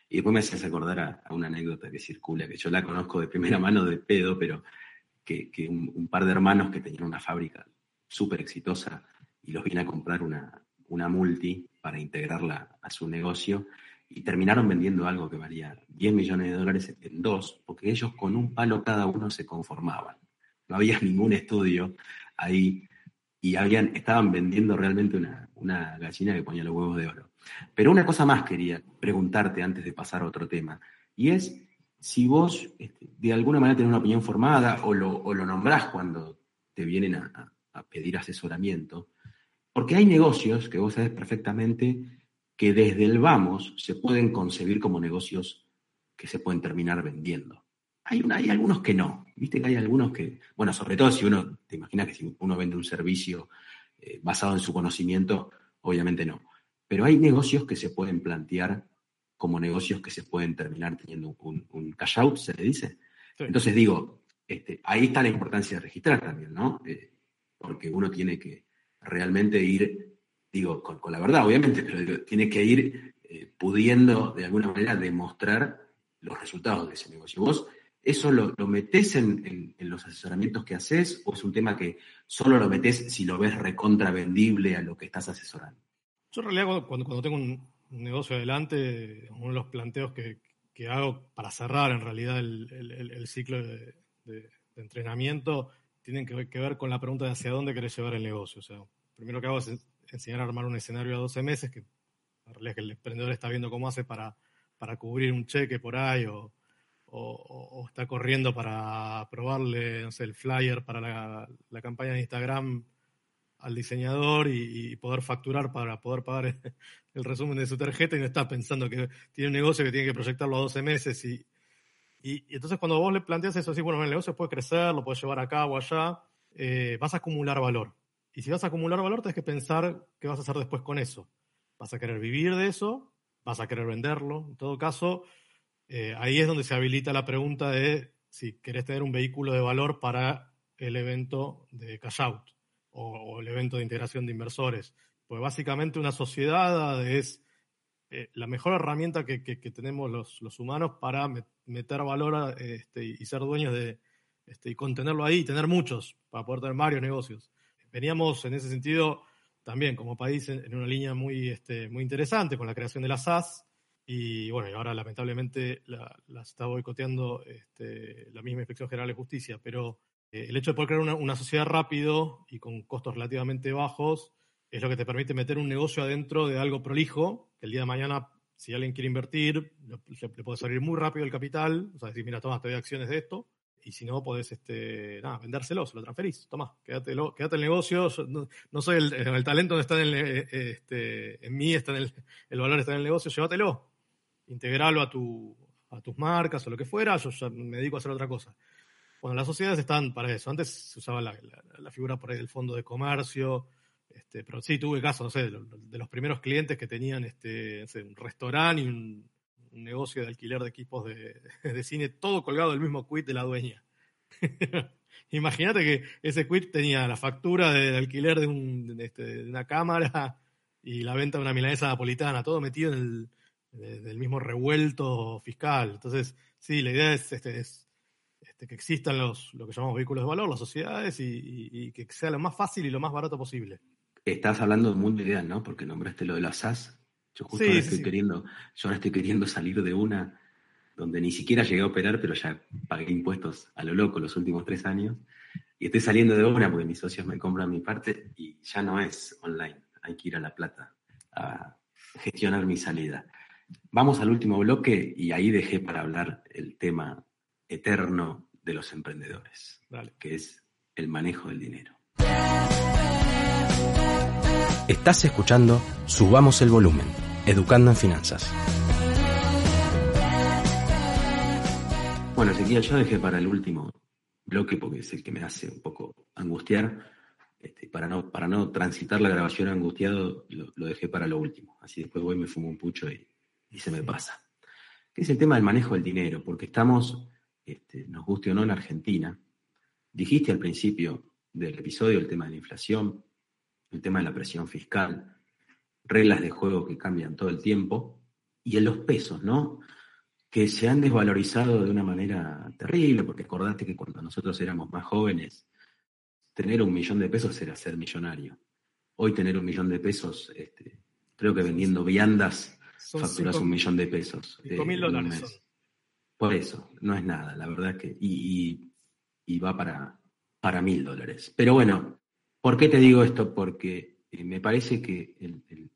[0.08, 3.26] Y después me haces acordar a, una anécdota que circula, que yo la conozco de
[3.26, 4.62] primera mano de pedo, pero
[5.24, 7.66] que, un, par de hermanos que tenían una fábrica
[8.06, 9.04] súper exitosa
[9.42, 13.66] y los vine a comprar una, una multi para integrarla a su negocio
[14.14, 18.36] y terminaron vendiendo algo que valía 10 millones de dólares en dos, porque ellos con
[18.36, 20.16] un palo cada uno se conformaban.
[20.68, 21.94] No había ningún estudio
[22.36, 22.88] ahí
[23.40, 27.30] y habían, estaban vendiendo realmente una, una gallina que ponía los huevos de oro.
[27.74, 30.80] Pero una cosa más quería preguntarte antes de pasar a otro tema,
[31.16, 31.60] y es
[31.98, 35.86] si vos este, de alguna manera tenés una opinión formada o lo, o lo nombrás
[35.86, 36.40] cuando
[36.74, 39.08] te vienen a, a, pedir asesoramiento,
[39.72, 42.21] porque hay negocios que vos sabés perfectamente
[42.56, 45.66] que desde el vamos se pueden concebir como negocios
[46.16, 47.64] que se pueden terminar vendiendo.
[48.04, 51.58] Hay, hay algunos que no, viste que hay algunos que, bueno, sobre todo si uno,
[51.66, 53.48] te imaginas que si uno vende un servicio
[53.98, 55.50] eh, basado en su conocimiento,
[55.82, 56.42] obviamente no.
[56.88, 58.86] Pero hay negocios que se pueden plantear
[59.36, 62.98] como negocios que se pueden terminar teniendo un, cash out, se le dice.
[63.38, 66.80] Entonces digo, este, ahí está la importancia de registrar también, ¿no?
[66.84, 67.12] Eh,
[67.58, 68.66] porque uno tiene que
[69.00, 70.11] realmente ir,
[70.52, 75.80] digo, con, la verdad, obviamente, pero tiene que ir eh, pudiendo de alguna manera demostrar
[76.20, 77.42] los resultados de ese negocio.
[77.42, 77.66] Vos
[78.02, 82.58] ¿Eso lo, lo metés en, los asesoramientos que haces o es un tema que solo
[82.58, 85.80] lo metés si lo ves recontra vendible a lo que estás asesorando?
[86.32, 90.40] Yo en realidad cuando, cuando tengo un, negocio adelante, uno de los planteos que,
[90.88, 93.94] hago para cerrar en realidad el, ciclo de,
[94.74, 95.70] entrenamiento
[96.02, 98.58] tienen que, ver con la pregunta de hacia dónde querés llevar el negocio.
[98.58, 98.82] O sea,
[99.14, 99.68] primero que hago es
[100.16, 103.32] enseñar a armar un escenario a 12 meses, que en realidad es que el emprendedor
[103.32, 104.36] está viendo cómo hace para,
[104.78, 106.52] para cubrir un cheque por ahí o,
[107.14, 112.84] o, está corriendo para probarle, el flyer para la, campaña de Instagram
[113.58, 116.46] al diseñador y, poder facturar para poder pagar
[117.14, 120.06] el, resumen de su tarjeta y no está pensando que tiene un negocio que tiene
[120.06, 121.44] que proyectarlo a 12 meses y,
[122.22, 125.20] y, entonces cuando vos le planteas eso, así, bueno, el negocio puede crecer, lo puedes
[125.20, 126.20] llevar a cabo allá,
[126.54, 127.94] eh, vas a acumular valor.
[128.34, 130.98] Y si vas a acumular valor, tienes que pensar qué vas a hacer después con
[130.98, 131.30] eso.
[131.78, 133.12] ¿Vas a querer vivir de eso?
[133.44, 134.46] ¿Vas a querer venderlo?
[134.48, 135.24] En todo caso,
[135.88, 139.60] eh, ahí es donde se habilita la pregunta de si querés tener un vehículo de
[139.60, 142.48] valor para el evento de cash out
[142.90, 144.94] o, el evento de integración de inversores.
[145.26, 147.44] Pues básicamente una sociedad es
[148.10, 151.28] eh, la mejor herramienta que, tenemos los, humanos para
[151.66, 154.00] meter valor este, y ser dueños de
[154.46, 157.50] este, y contenerlo ahí y tener muchos para poder tener varios negocios.
[157.92, 159.22] Veníamos en ese sentido
[159.62, 163.16] también como país en, una línea muy, este, muy interesante con la creación de la
[163.16, 163.64] SAS,
[164.04, 169.60] y bueno, y ahora lamentablemente la, está boicoteando este, la misma Inspección General de Justicia,
[169.62, 170.00] pero
[170.32, 174.32] eh, el hecho de poder crear una, sociedad rápido y con costos relativamente bajos
[174.70, 177.80] es lo que te permite meter un negocio adentro de algo prolijo, que el día
[177.80, 179.98] de mañana si alguien quiere invertir, le,
[180.44, 183.18] puede salir muy rápido el capital, o sea, decir, mira, toma, te doy acciones de
[183.18, 183.48] esto,
[183.84, 188.08] y si no, podés este, nada, vendérselo, se lo transferís, toma, quédatelo, quédate el negocio,
[188.28, 192.14] no, soy el, el, talento, no está en, el, este, en mí, está en el,
[192.50, 193.90] el valor está en el negocio, llévatelo,
[194.46, 195.56] integralo a, tu,
[195.90, 198.54] a tus marcas o lo que fuera, yo ya me dedico a hacer otra cosa.
[199.20, 200.50] Bueno, las sociedades están para eso.
[200.50, 201.32] Antes se usaba la,
[201.78, 203.68] la, figura por ahí del fondo de comercio,
[204.10, 208.16] este, pero sí tuve caso, no sé, de, los primeros clientes que tenían este, un
[208.16, 209.30] restaurante y un,
[209.72, 213.42] negocio de alquiler de equipos de, de, cine, todo colgado del mismo quit de la
[213.42, 213.84] dueña.
[215.30, 220.38] Imagínate que ese quit tenía la factura de, alquiler de, un, este, de, una cámara
[220.82, 223.28] y la venta de una milanesa napolitana, todo metido en el
[223.72, 225.92] del mismo revuelto fiscal.
[225.92, 227.88] Entonces, sí, la idea es, este, es
[228.40, 232.30] este, que existan los, lo que llamamos vehículos de valor, las sociedades, y que sea
[232.30, 233.80] lo más fácil y lo más barato posible.
[234.24, 235.62] Estás hablando de mundo ideal, ¿no?
[235.62, 237.01] Porque nombraste lo de las SAS.
[237.34, 240.38] Yo justo ahora estoy queriendo, yo ahora estoy queriendo salir de una
[240.96, 244.64] donde ni siquiera llegué a operar, pero ya pagué impuestos a lo loco los últimos
[244.64, 245.16] tres años.
[245.78, 249.00] Y estoy saliendo de una porque mis socios me compran mi parte y ya no
[249.00, 249.82] es online.
[250.02, 250.94] Hay que ir a La Plata
[251.34, 251.76] a
[252.20, 253.26] gestionar mi salida.
[253.90, 257.24] Vamos al último bloque y ahí dejé para hablar el tema
[257.68, 259.80] eterno de los emprendedores,
[260.18, 260.62] que es
[260.94, 261.96] el manejo del dinero.
[264.88, 267.06] Estás escuchando Subamos el Volumen,
[267.44, 268.48] Educando en Finanzas.
[272.36, 273.90] Bueno, Ezequiel, yo dejé para el último
[274.44, 277.10] bloque porque es el que me hace un poco angustiar.
[277.58, 281.78] Este, para, no, para no transitar la grabación angustiado, lo, dejé para lo último.
[281.80, 283.26] Así después voy, me fumo un pucho y,
[283.76, 284.40] se me pasa.
[285.12, 287.28] Que es el tema del manejo del dinero, porque estamos,
[287.66, 289.36] este, nos guste o no, en Argentina.
[290.12, 293.24] Dijiste al principio del episodio el tema de la inflación,
[293.90, 295.31] el tema de la presión fiscal,
[296.12, 298.20] reglas de juego que cambian todo el tiempo,
[298.64, 299.80] y en los pesos, ¿no?
[300.50, 305.04] Que se han desvalorizado de una manera terrible, porque acordate que cuando nosotros éramos más
[305.04, 305.66] jóvenes,
[306.54, 308.58] tener un millón de pesos era ser millonario.
[309.16, 311.00] Hoy tener un millón de pesos, este,
[311.34, 314.60] creo que vendiendo viandas facturas un millón de pesos.
[314.62, 315.62] Cinco mil dólares.
[316.36, 318.16] Por eso, no es nada, la verdad que.
[318.20, 318.92] Y,
[319.46, 320.18] y, va para,
[320.60, 321.52] para mil dólares.
[321.56, 322.22] Pero bueno,
[322.62, 323.52] ¿Por qué te digo esto?
[323.52, 325.36] Porque eh, me parece que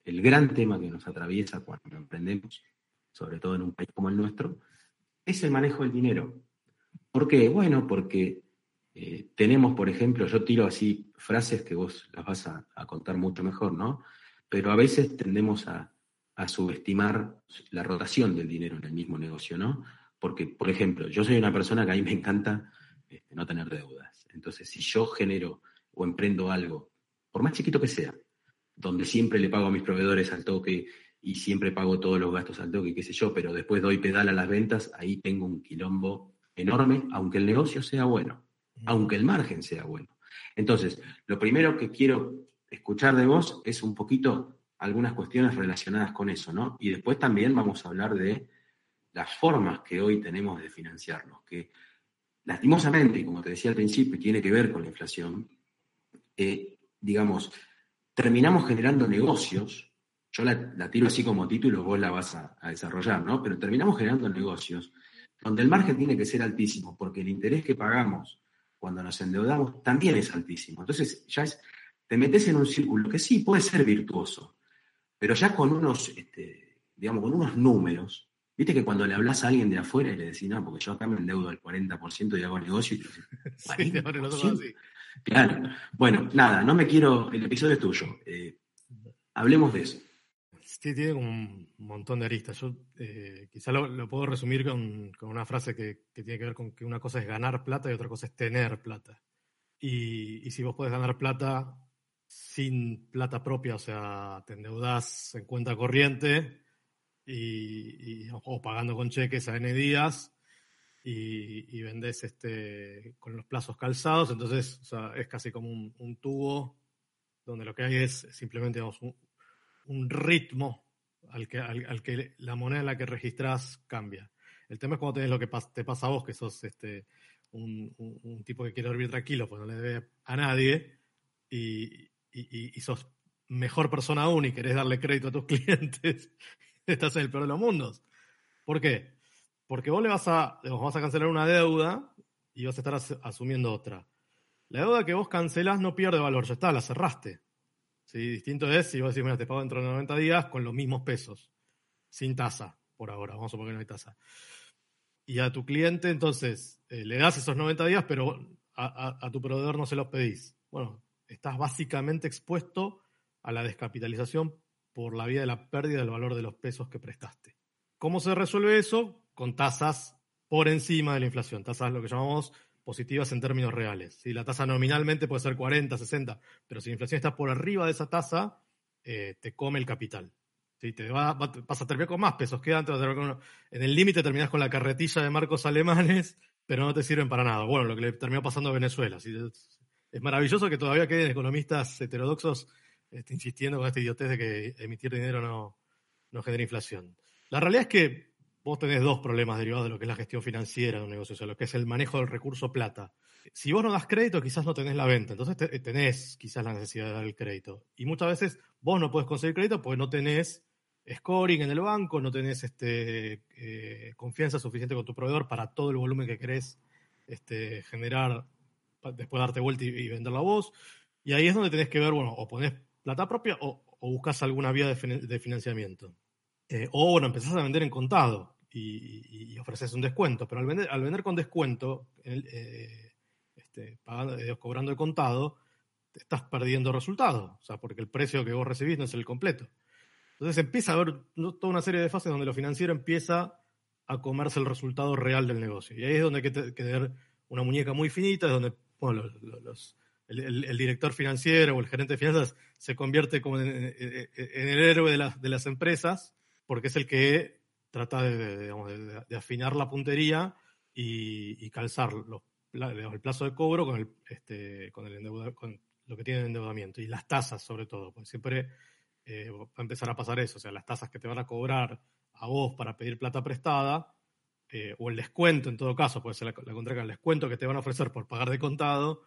[0.04, 2.62] el, gran tema que nos atraviesa cuando emprendemos,
[3.10, 4.60] sobre todo en un país como el nuestro,
[5.24, 6.42] es el manejo del dinero.
[7.10, 7.48] ¿Por qué?
[7.48, 8.42] Bueno, porque
[8.94, 13.42] eh, tenemos, por ejemplo, yo tiro así frases que vos las vas a, contar mucho
[13.42, 14.02] mejor, ¿no?
[14.50, 15.92] Pero a veces tendemos a,
[16.46, 19.82] subestimar la rotación del dinero en el mismo negocio, ¿no?
[20.18, 22.70] Porque, por ejemplo, yo soy una persona que a mí me encanta
[23.08, 24.26] este, no tener deudas.
[24.34, 25.62] Entonces, si yo genero
[25.92, 26.90] o emprendo algo,
[27.30, 28.14] por más chiquito que sea,
[28.76, 30.86] donde siempre le pago a mis proveedores al toque
[31.22, 34.28] y siempre pago todos los gastos al toque, qué sé yo, pero después doy pedal
[34.28, 38.44] a las ventas, ahí tengo un quilombo enorme, aunque el negocio sea bueno,
[38.84, 40.08] aunque el margen sea bueno.
[40.54, 46.28] Entonces, lo primero que quiero escuchar de vos es un poquito algunas cuestiones relacionadas con
[46.30, 46.76] eso, ¿no?
[46.78, 48.48] Y después también vamos a hablar de
[49.12, 51.70] las formas que hoy tenemos de financiarnos, que
[52.44, 55.48] lastimosamente, como te decía al principio, tiene que ver con la inflación,
[56.36, 57.50] eh, digamos,
[58.16, 59.92] terminamos generando negocios,
[60.32, 63.42] yo la, tiro así como título, vos la vas a, desarrollar, ¿no?
[63.42, 64.90] Pero terminamos generando negocios
[65.42, 68.40] donde el margen tiene que ser altísimo, porque el interés que pagamos
[68.78, 70.80] cuando nos endeudamos también es altísimo.
[70.80, 71.60] Entonces, ya es,
[72.06, 74.56] te metes en un círculo que sí puede ser virtuoso,
[75.18, 79.48] pero ya con unos, este, digamos, con unos números, Viste que cuando le hablas a
[79.48, 82.42] alguien de afuera y le decís, no, porque yo acá me endeudo al 40% y
[82.42, 83.08] hago negocio, y te
[83.56, 83.92] sí,
[85.22, 85.62] Claro.
[85.92, 87.30] Bueno, nada, no me quiero.
[87.32, 88.06] El episodio es tuyo.
[88.26, 88.58] Eh,
[89.34, 89.98] hablemos de eso.
[90.62, 92.60] Sí, tiene como un montón de aristas.
[92.60, 96.84] Yo eh, quizá lo, puedo resumir con, una frase que, tiene que ver con que
[96.84, 99.22] una cosa es ganar plata y otra cosa es tener plata.
[99.78, 101.78] Y, si vos podés ganar plata
[102.26, 106.62] sin plata propia, o sea, te endeudás en cuenta corriente
[107.24, 110.35] y, o pagando con cheques a N días,
[111.08, 114.80] y, vendés este, con los plazos calzados, entonces
[115.14, 116.80] es casi como un, tubo
[117.44, 120.84] donde lo que hay es simplemente un, ritmo
[121.30, 124.32] al que, al, que la moneda en la que registrás cambia.
[124.68, 127.06] El tema es cuando tenés lo que te pasa a vos, que sos este,
[127.52, 131.02] un, tipo que quiere dormir tranquilo, pues no le debe a nadie,
[131.48, 133.06] y, y, sos
[133.46, 136.32] mejor persona aún y querés darle crédito a tus clientes,
[136.84, 138.02] estás en el peor de los mundos.
[138.64, 139.15] ¿Por qué?
[139.66, 142.14] Porque vos le vas a, vas a cancelar una deuda
[142.54, 144.06] y vas a estar asumiendo otra.
[144.68, 147.40] La deuda que vos cancelás no pierde valor, ya está, la cerraste.
[148.04, 148.18] ¿Sí?
[148.18, 151.02] Distinto es si vos decís, mira, te pago dentro de 90 días con los mismos
[151.02, 151.50] pesos.
[152.08, 154.16] sin tasa, por ahora, vamos a suponer que no hay tasa.
[155.26, 159.76] Y a tu cliente, entonces, eh, le das esos 90 días, pero a, tu proveedor
[159.76, 160.56] no se los pedís.
[160.70, 163.00] Bueno, estás básicamente expuesto
[163.42, 164.54] a la descapitalización
[164.92, 167.58] por la vía de la pérdida del valor de los pesos que prestaste.
[167.98, 169.25] ¿Cómo se resuelve eso?
[169.36, 170.16] Con tasas
[170.48, 174.14] por encima de la inflación, tasas lo que llamamos positivas en términos reales.
[174.14, 177.84] Si la tasa nominalmente puede ser 40, 60, pero si la inflación está por arriba
[177.84, 178.62] de esa tasa,
[179.04, 180.32] eh, te come el capital.
[180.78, 184.60] Te va, vas a terminar con más pesos que antes, en el límite terminas con
[184.60, 187.64] la carretilla de marcos alemanes, pero no te sirven para nada.
[187.64, 189.18] Bueno, lo que le terminó pasando a Venezuela.
[189.18, 192.68] Es maravilloso que todavía queden economistas heterodoxos
[193.10, 195.78] este, insistiendo con esta idiotez de que emitir dinero no,
[196.30, 197.16] no genera inflación.
[197.50, 198.35] La realidad es que
[198.66, 201.34] vos tenés dos problemas derivados de lo que es la gestión financiera de un negocio,
[201.34, 203.12] o sea, lo que es el manejo del recurso plata.
[203.52, 207.06] Si vos no das crédito, quizás no tenés la venta, entonces tenés quizás la necesidad
[207.06, 207.84] de dar el crédito.
[207.94, 210.64] Y muchas veces vos no puedes conseguir crédito porque no tenés
[211.08, 215.90] scoring en el banco, no tenés este, eh, confianza suficiente con tu proveedor para todo
[215.90, 216.80] el volumen que querés
[217.28, 218.48] este, generar,
[219.14, 220.72] después darte vuelta y, venderlo a vos.
[221.22, 222.72] Y ahí es donde tenés que ver, bueno, o ponés
[223.04, 226.16] plata propia o, buscas alguna vía de, financiamiento.
[226.68, 230.46] Eh, o, bueno, empezás a vender en contado y, ofreces un descuento.
[230.46, 233.12] Pero al vender, al vender con descuento, eh,
[233.54, 234.00] este,
[234.58, 235.56] cobrando de contado,
[236.14, 237.52] estás perdiendo resultados.
[237.60, 239.68] O sea, porque el precio que vos recibís no es el completo.
[240.32, 243.60] Entonces empieza a haber toda una serie de fases donde lo financiero empieza
[244.06, 245.96] a comerse el resultado real del negocio.
[245.96, 247.12] Y ahí es donde hay que tener
[247.48, 248.74] una muñeca muy finita, es donde
[250.28, 255.32] el, director financiero o el gerente de finanzas se convierte como en, el héroe de,
[255.40, 256.34] de, las empresas,
[256.66, 257.60] porque es el que
[257.96, 260.54] trata de, afinar la puntería
[260.92, 262.10] y, calzar
[262.72, 267.00] el plazo de cobro con, el, este, con, el con lo que tiene el endeudamiento
[267.00, 268.68] y las tasas sobre todo, porque siempre
[269.24, 271.46] eh, va a empezar a pasar eso, o sea, las tasas que te van a
[271.46, 271.98] cobrar
[272.34, 274.14] a vos para pedir plata prestada,
[274.68, 277.66] eh, o el descuento en todo caso, puede ser la, la el descuento que te
[277.66, 279.22] van a ofrecer por pagar de contado,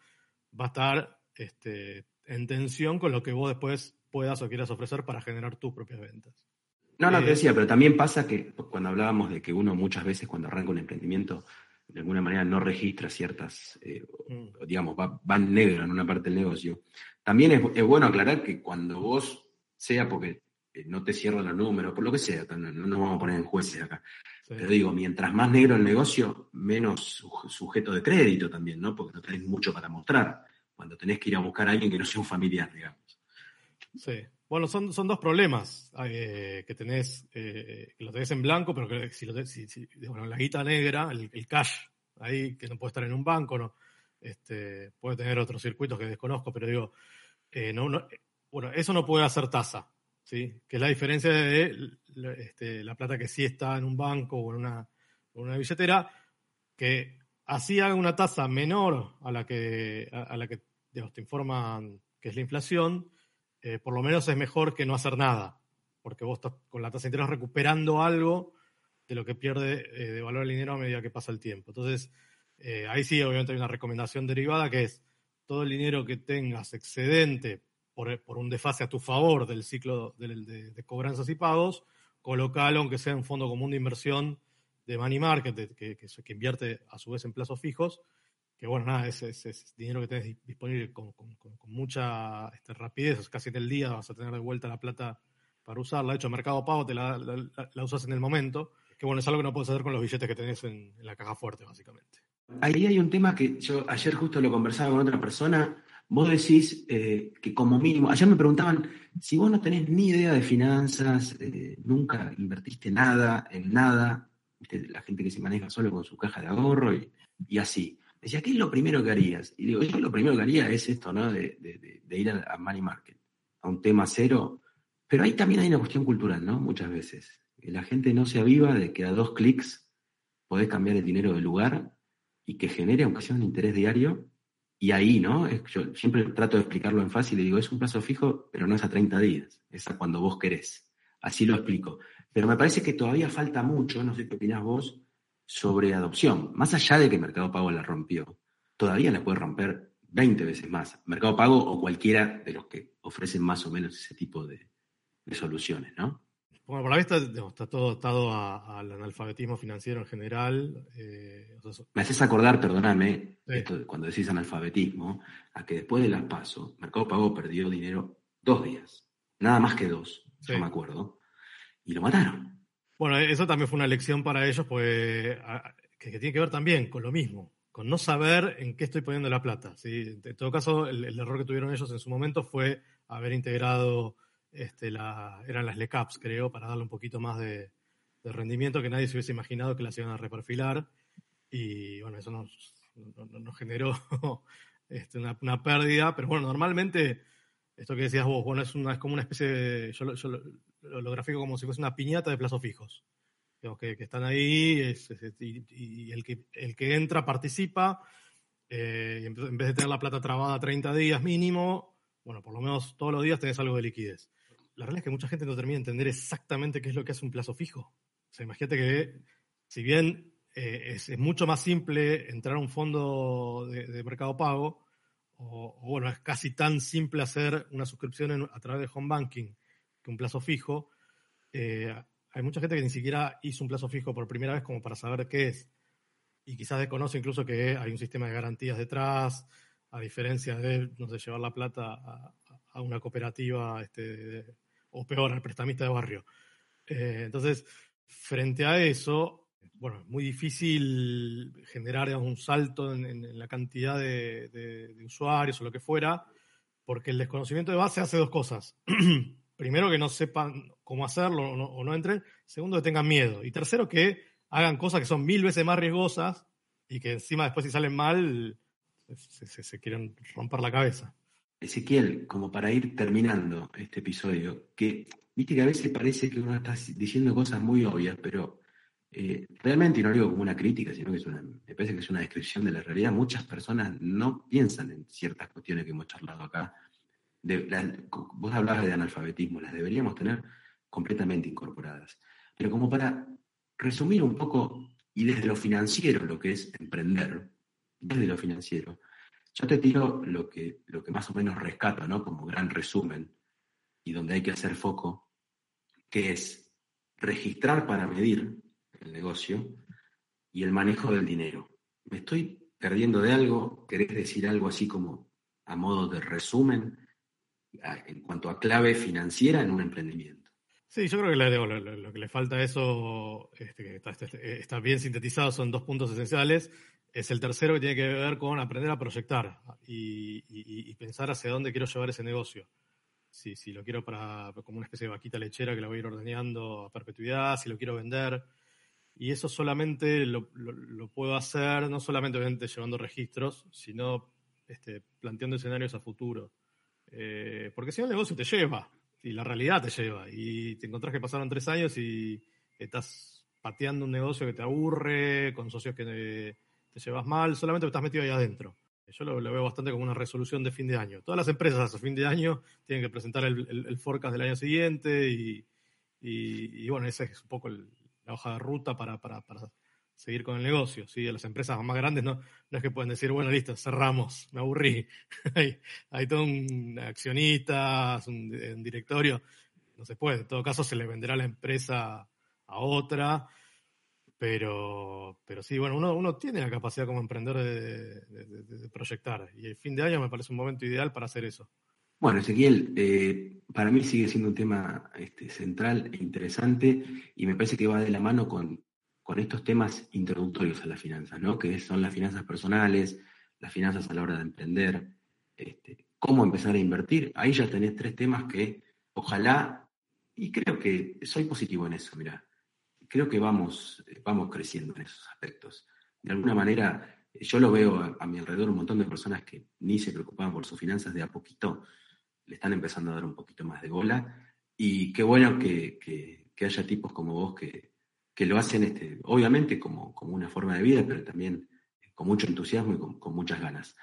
[0.59, 5.05] va a estar este, en tensión con lo que vos después puedas o quieras ofrecer
[5.05, 6.45] para generar tus propias ventas.
[6.99, 10.03] No, no, te eh, decía, pero también pasa que cuando hablábamos de que uno muchas
[10.03, 11.45] veces cuando arranca un emprendimiento,
[11.87, 14.65] de alguna manera no registra ciertas, eh, mm.
[14.67, 16.81] digamos, va, en negro en una parte del negocio.
[17.23, 19.47] También es, bueno aclarar que cuando vos,
[19.77, 20.43] sea porque
[20.73, 23.37] eh, no te cierran los números, por lo que sea, no, nos vamos a poner
[23.37, 24.03] en jueces acá.
[24.45, 28.93] Pero digo, mientras más negro el negocio, menos sujeto de crédito también, ¿no?
[28.93, 30.43] Porque no tenés mucho para mostrar.
[30.75, 33.19] Cuando tenés que ir a buscar a alguien que no sea un familiar, digamos.
[33.95, 34.25] Sí.
[34.49, 38.87] Bueno, son, son dos problemas eh, que tenés, eh, que lo tenés en blanco, pero
[38.87, 39.33] que si, lo
[40.07, 41.81] bueno, la guita negra, el, cash,
[42.19, 43.75] ahí que no puede estar en un banco, no,
[44.19, 46.93] este, puede tener otros circuitos que desconozco, pero digo,
[47.51, 48.07] eh, no,
[48.49, 49.87] bueno, eso no puede hacer tasa,
[50.23, 50.61] ¿sí?
[50.67, 51.91] Que es la diferencia de
[52.39, 54.89] este, la plata que sí está en un banco o en una,
[55.33, 56.09] una billetera,
[56.75, 60.57] que así haga una tasa menor a la que, a, la que
[61.13, 63.11] te informan que es la inflación,
[63.61, 65.59] eh, por lo menos es mejor que no hacer nada,
[66.01, 68.53] porque vos estás con la tasa de interés recuperando algo
[69.07, 71.71] de lo que pierde eh, de valor el dinero a medida que pasa el tiempo.
[71.71, 72.11] Entonces,
[72.59, 75.03] eh, ahí sí, obviamente hay una recomendación derivada que es
[75.45, 80.83] todo el dinero que tengas excedente por, un desfase a tu favor del ciclo de,
[80.85, 81.83] cobranzas y pagos,
[82.21, 84.39] colocalo, aunque sea en fondo común de inversión
[84.85, 87.99] de money market, que, que invierte a su vez en plazos fijos,
[88.59, 91.13] que bueno, nada, es, dinero que tenés disponible con,
[91.67, 95.21] mucha este, rapidez, casi en el día vas a tener de vuelta la plata
[95.63, 96.11] para usarla.
[96.11, 97.17] De hecho, Mercado Pago te la,
[97.81, 100.27] usas en el momento, que bueno, es algo que no puedes hacer con los billetes
[100.27, 102.19] que tenés en, la caja fuerte, básicamente.
[102.59, 105.81] Ahí hay un tema que yo ayer justo lo conversaba con otra persona.
[106.09, 108.89] Vos decís eh, que como mínimo, ayer me preguntaban,
[109.21, 114.29] si vos no tenés ni idea de finanzas, eh, nunca invertiste nada en nada,
[114.89, 116.91] la gente que se maneja solo con su caja de ahorro
[117.47, 119.53] y así decía, ¿qué es lo primero que harías?
[119.57, 121.31] Y digo, yo lo primero que haría es esto, ¿no?
[121.31, 121.57] De,
[122.09, 123.17] ir a, money market,
[123.61, 124.61] a un tema cero.
[125.07, 126.59] Pero ahí también hay una cuestión cultural, ¿no?
[126.59, 127.41] Muchas veces.
[127.57, 129.89] La gente no se aviva de que a dos clics
[130.47, 131.93] podés cambiar el dinero de lugar
[132.45, 134.29] y que genere, aunque sea un interés diario,
[134.79, 135.47] y ahí, ¿no?
[135.67, 138.75] Yo siempre trato de explicarlo en fácil y digo, es un plazo fijo, pero no
[138.75, 140.89] es a 30 días, es a cuando vos querés.
[141.21, 141.99] Así lo explico.
[142.31, 145.01] Pero me parece que todavía falta mucho, no sé qué opinás vos,
[145.49, 146.51] sobre adopción.
[146.53, 148.37] Más allá de que Mercado Pago la rompió,
[148.77, 151.01] todavía la puede romper 20 veces más.
[151.05, 154.69] Mercado Pago o cualquiera de los que ofrecen más o menos ese tipo de,
[155.31, 156.23] soluciones, ¿no?
[156.67, 160.87] Bueno, por la vista está todo atado al analfabetismo financiero en general.
[160.95, 161.57] Eh,
[161.95, 163.39] Me haces acordar, perdóname,
[163.87, 165.23] cuando decís analfabetismo,
[165.55, 169.03] a que después de las PASO, Mercado Pago perdió dinero dos días,
[169.39, 171.19] nada más que dos, yo me acuerdo,
[171.83, 172.58] y lo mataron.
[172.99, 175.37] Bueno, eso también fue una lección para ellos, pues,
[175.97, 179.29] que, tiene que ver también con lo mismo, con no saber en qué estoy poniendo
[179.29, 179.73] la plata.
[179.77, 180.19] ¿sí?
[180.21, 184.17] En todo caso, el, error que tuvieron ellos en su momento fue haber integrado,
[184.51, 187.71] este, la, eran las LECAPs, creo, para darle un poquito más de,
[188.25, 190.89] rendimiento que nadie se hubiese imaginado que las iban a reperfilar.
[191.49, 192.75] Y bueno, eso nos,
[193.57, 193.93] generó
[194.89, 197.21] este, una, pérdida, pero bueno, normalmente
[197.77, 199.93] esto que decías vos, bueno, es, una, es como una especie de,
[200.81, 203.03] lo, grafico como si fuese una piñata de plazos fijos.
[203.79, 204.95] Que, están ahí
[205.79, 208.01] y, el, que, el que entra participa,
[208.69, 212.61] eh, y en vez de tener la plata trabada 30 días mínimo, bueno, por lo
[212.61, 214.29] menos todos los días tenés algo de liquidez.
[214.75, 217.11] La realidad es que mucha gente no termina de entender exactamente qué es lo que
[217.11, 217.81] hace un plazo fijo.
[217.81, 219.21] O sea, imagínate que
[219.67, 224.85] si bien eh, es, mucho más simple entrar a un fondo de, mercado pago,
[225.35, 229.53] o, bueno, es casi tan simple hacer una suscripción a través de home banking
[230.01, 230.89] que un plazo fijo.
[231.51, 231.93] Eh,
[232.31, 234.95] hay mucha gente que ni siquiera hizo un plazo fijo por primera vez como para
[234.95, 235.69] saber qué es.
[236.45, 239.45] Y quizás desconoce incluso que hay un sistema de garantías detrás,
[239.91, 241.93] a diferencia de, no sé, llevar la plata
[242.71, 244.45] a, una cooperativa este,
[244.91, 246.25] o peor, al prestamista de barrio.
[246.87, 247.65] Eh, entonces,
[248.05, 255.59] frente a eso, bueno, es muy difícil generar un salto en, la cantidad de, usuarios
[255.61, 256.25] o lo que fuera,
[256.85, 258.75] porque el desconocimiento de base hace dos cosas.
[259.59, 262.23] Primero, que no sepan cómo hacerlo o no, entren.
[262.45, 263.43] Segundo, que tengan miedo.
[263.43, 266.47] Y tercero, que hagan cosas que son mil veces más riesgosas
[266.87, 268.57] y que encima después si salen mal
[269.17, 271.13] se, quieren romper la cabeza.
[271.59, 275.05] Ezequiel, como para ir terminando este episodio, que
[275.35, 278.61] viste que a veces parece que uno está diciendo cosas muy obvias, pero
[279.11, 281.99] eh, realmente, y no digo como una crítica, sino que es una, me parece que
[281.99, 286.07] es una descripción de la realidad, muchas personas no piensan en ciertas cuestiones que hemos
[286.07, 286.73] charlado acá.
[287.41, 290.43] Vos hablabas de analfabetismo, las deberíamos tener
[290.89, 292.19] completamente incorporadas.
[292.55, 293.27] Pero como para
[293.77, 297.49] resumir un poco, y desde lo financiero, lo que es emprender,
[297.99, 298.99] desde lo financiero,
[299.53, 302.23] yo te tiro lo que, lo que más o menos rescato, ¿no?
[302.23, 303.35] Como gran resumen,
[304.03, 305.29] y donde hay que hacer foco,
[306.09, 306.71] que es
[307.17, 308.57] registrar para medir,
[308.99, 309.65] el negocio
[310.51, 311.69] y el manejo del dinero.
[312.05, 313.85] ¿Me estoy perdiendo de algo?
[313.87, 315.31] ¿Querés decir algo así como
[315.65, 316.97] a modo de resumen
[318.07, 320.49] en cuanto a clave financiera en un emprendimiento?
[320.87, 325.51] Sí, yo creo que lo, que le falta a eso, este, está, está, bien sintetizado,
[325.51, 326.71] son dos puntos esenciales.
[327.13, 331.71] Es el tercero que tiene que ver con aprender a proyectar y, pensar hacia dónde
[331.71, 332.67] quiero llevar ese negocio.
[333.29, 335.99] Si, si, lo quiero para como una especie de vaquita lechera que la voy a
[335.99, 338.43] ir ordeñando a perpetuidad, si lo quiero vender,
[339.19, 340.49] y eso solamente lo,
[341.13, 344.31] puedo hacer, no solamente obviamente llevando registros, sino
[344.65, 346.53] este, planteando escenarios a futuro.
[347.11, 348.89] Eh, porque si no el negocio te lleva,
[349.21, 352.41] y la realidad te lleva, y te encontrás que pasaron tres años y
[352.77, 356.57] estás pateando un negocio que te aburre, con socios que te,
[356.99, 358.75] llevas mal, solamente estás metido ahí adentro.
[359.07, 361.21] Yo lo, veo bastante como una resolución de fin de año.
[361.23, 365.29] Todas las empresas a fin de año tienen que presentar el, forecast del año siguiente
[365.29, 365.65] y,
[366.21, 367.89] y, bueno, ese es un poco el,
[368.27, 369.19] hoja de ruta para,
[370.19, 371.07] seguir con el negocio.
[371.07, 371.23] ¿sí?
[371.31, 375.07] Las empresas más grandes no, no es que pueden decir, bueno, listo, cerramos, me aburrí.
[375.55, 375.79] hay,
[376.11, 379.41] hay todo un accionista, un, directorio,
[379.97, 380.41] no se puede.
[380.41, 382.27] En todo caso, se le venderá la empresa
[382.67, 383.47] a otra.
[384.37, 389.49] Pero, pero sí, bueno, uno, uno tiene la capacidad como emprendedor de, proyectar.
[389.55, 391.69] Y el fin de año me parece un momento ideal para hacer eso.
[392.19, 397.03] Bueno, Ezequiel, eh, para mí sigue siendo un tema este, central e interesante
[397.35, 398.83] y me parece que va de la mano con,
[399.37, 401.59] estos temas introductorios a las finanzas, ¿no?
[401.59, 403.19] que son las finanzas personales,
[403.59, 405.09] las finanzas a la hora de emprender,
[405.57, 407.33] este, cómo empezar a invertir.
[407.35, 408.81] Ahí ya tenés tres temas que
[409.13, 409.89] ojalá,
[410.33, 412.41] y creo que soy positivo en eso, mira,
[413.09, 415.85] creo que vamos, vamos creciendo en esos aspectos.
[416.21, 419.67] De alguna manera, yo lo veo a, a mi alrededor un montón de personas que
[419.81, 421.83] ni se preocupaban por sus finanzas de a poquito
[422.49, 424.51] le están empezando a dar un poquito más de bola.
[424.75, 425.99] Y qué bueno que,
[426.59, 427.88] haya tipos como vos que,
[428.45, 431.67] lo hacen, este, obviamente, como, como, una forma de vida, pero también
[432.15, 433.95] con mucho entusiasmo y con, muchas ganas.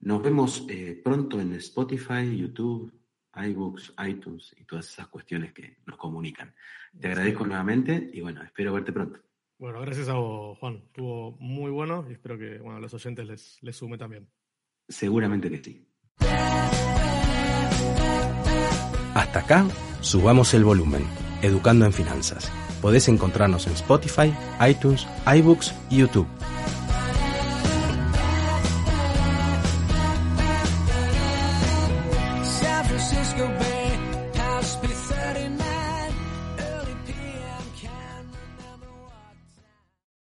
[0.00, 2.92] Nos vemos eh, pronto en Spotify, YouTube,
[3.34, 6.54] iBooks, iTunes y todas esas cuestiones que nos comunican.
[6.98, 9.20] Te agradezco nuevamente y bueno, espero verte pronto.
[9.58, 10.82] Bueno, gracias a vos, Juan.
[10.86, 14.28] Estuvo muy bueno y espero que bueno, a los oyentes les, les sume también.
[14.88, 15.88] Seguramente que sí.
[19.14, 19.66] Hasta acá,
[20.00, 21.02] subamos el volumen,
[21.42, 22.52] Educando en Finanzas.
[22.84, 24.30] Podés encontrarnos en Spotify,
[24.60, 26.26] iTunes, iBooks y YouTube.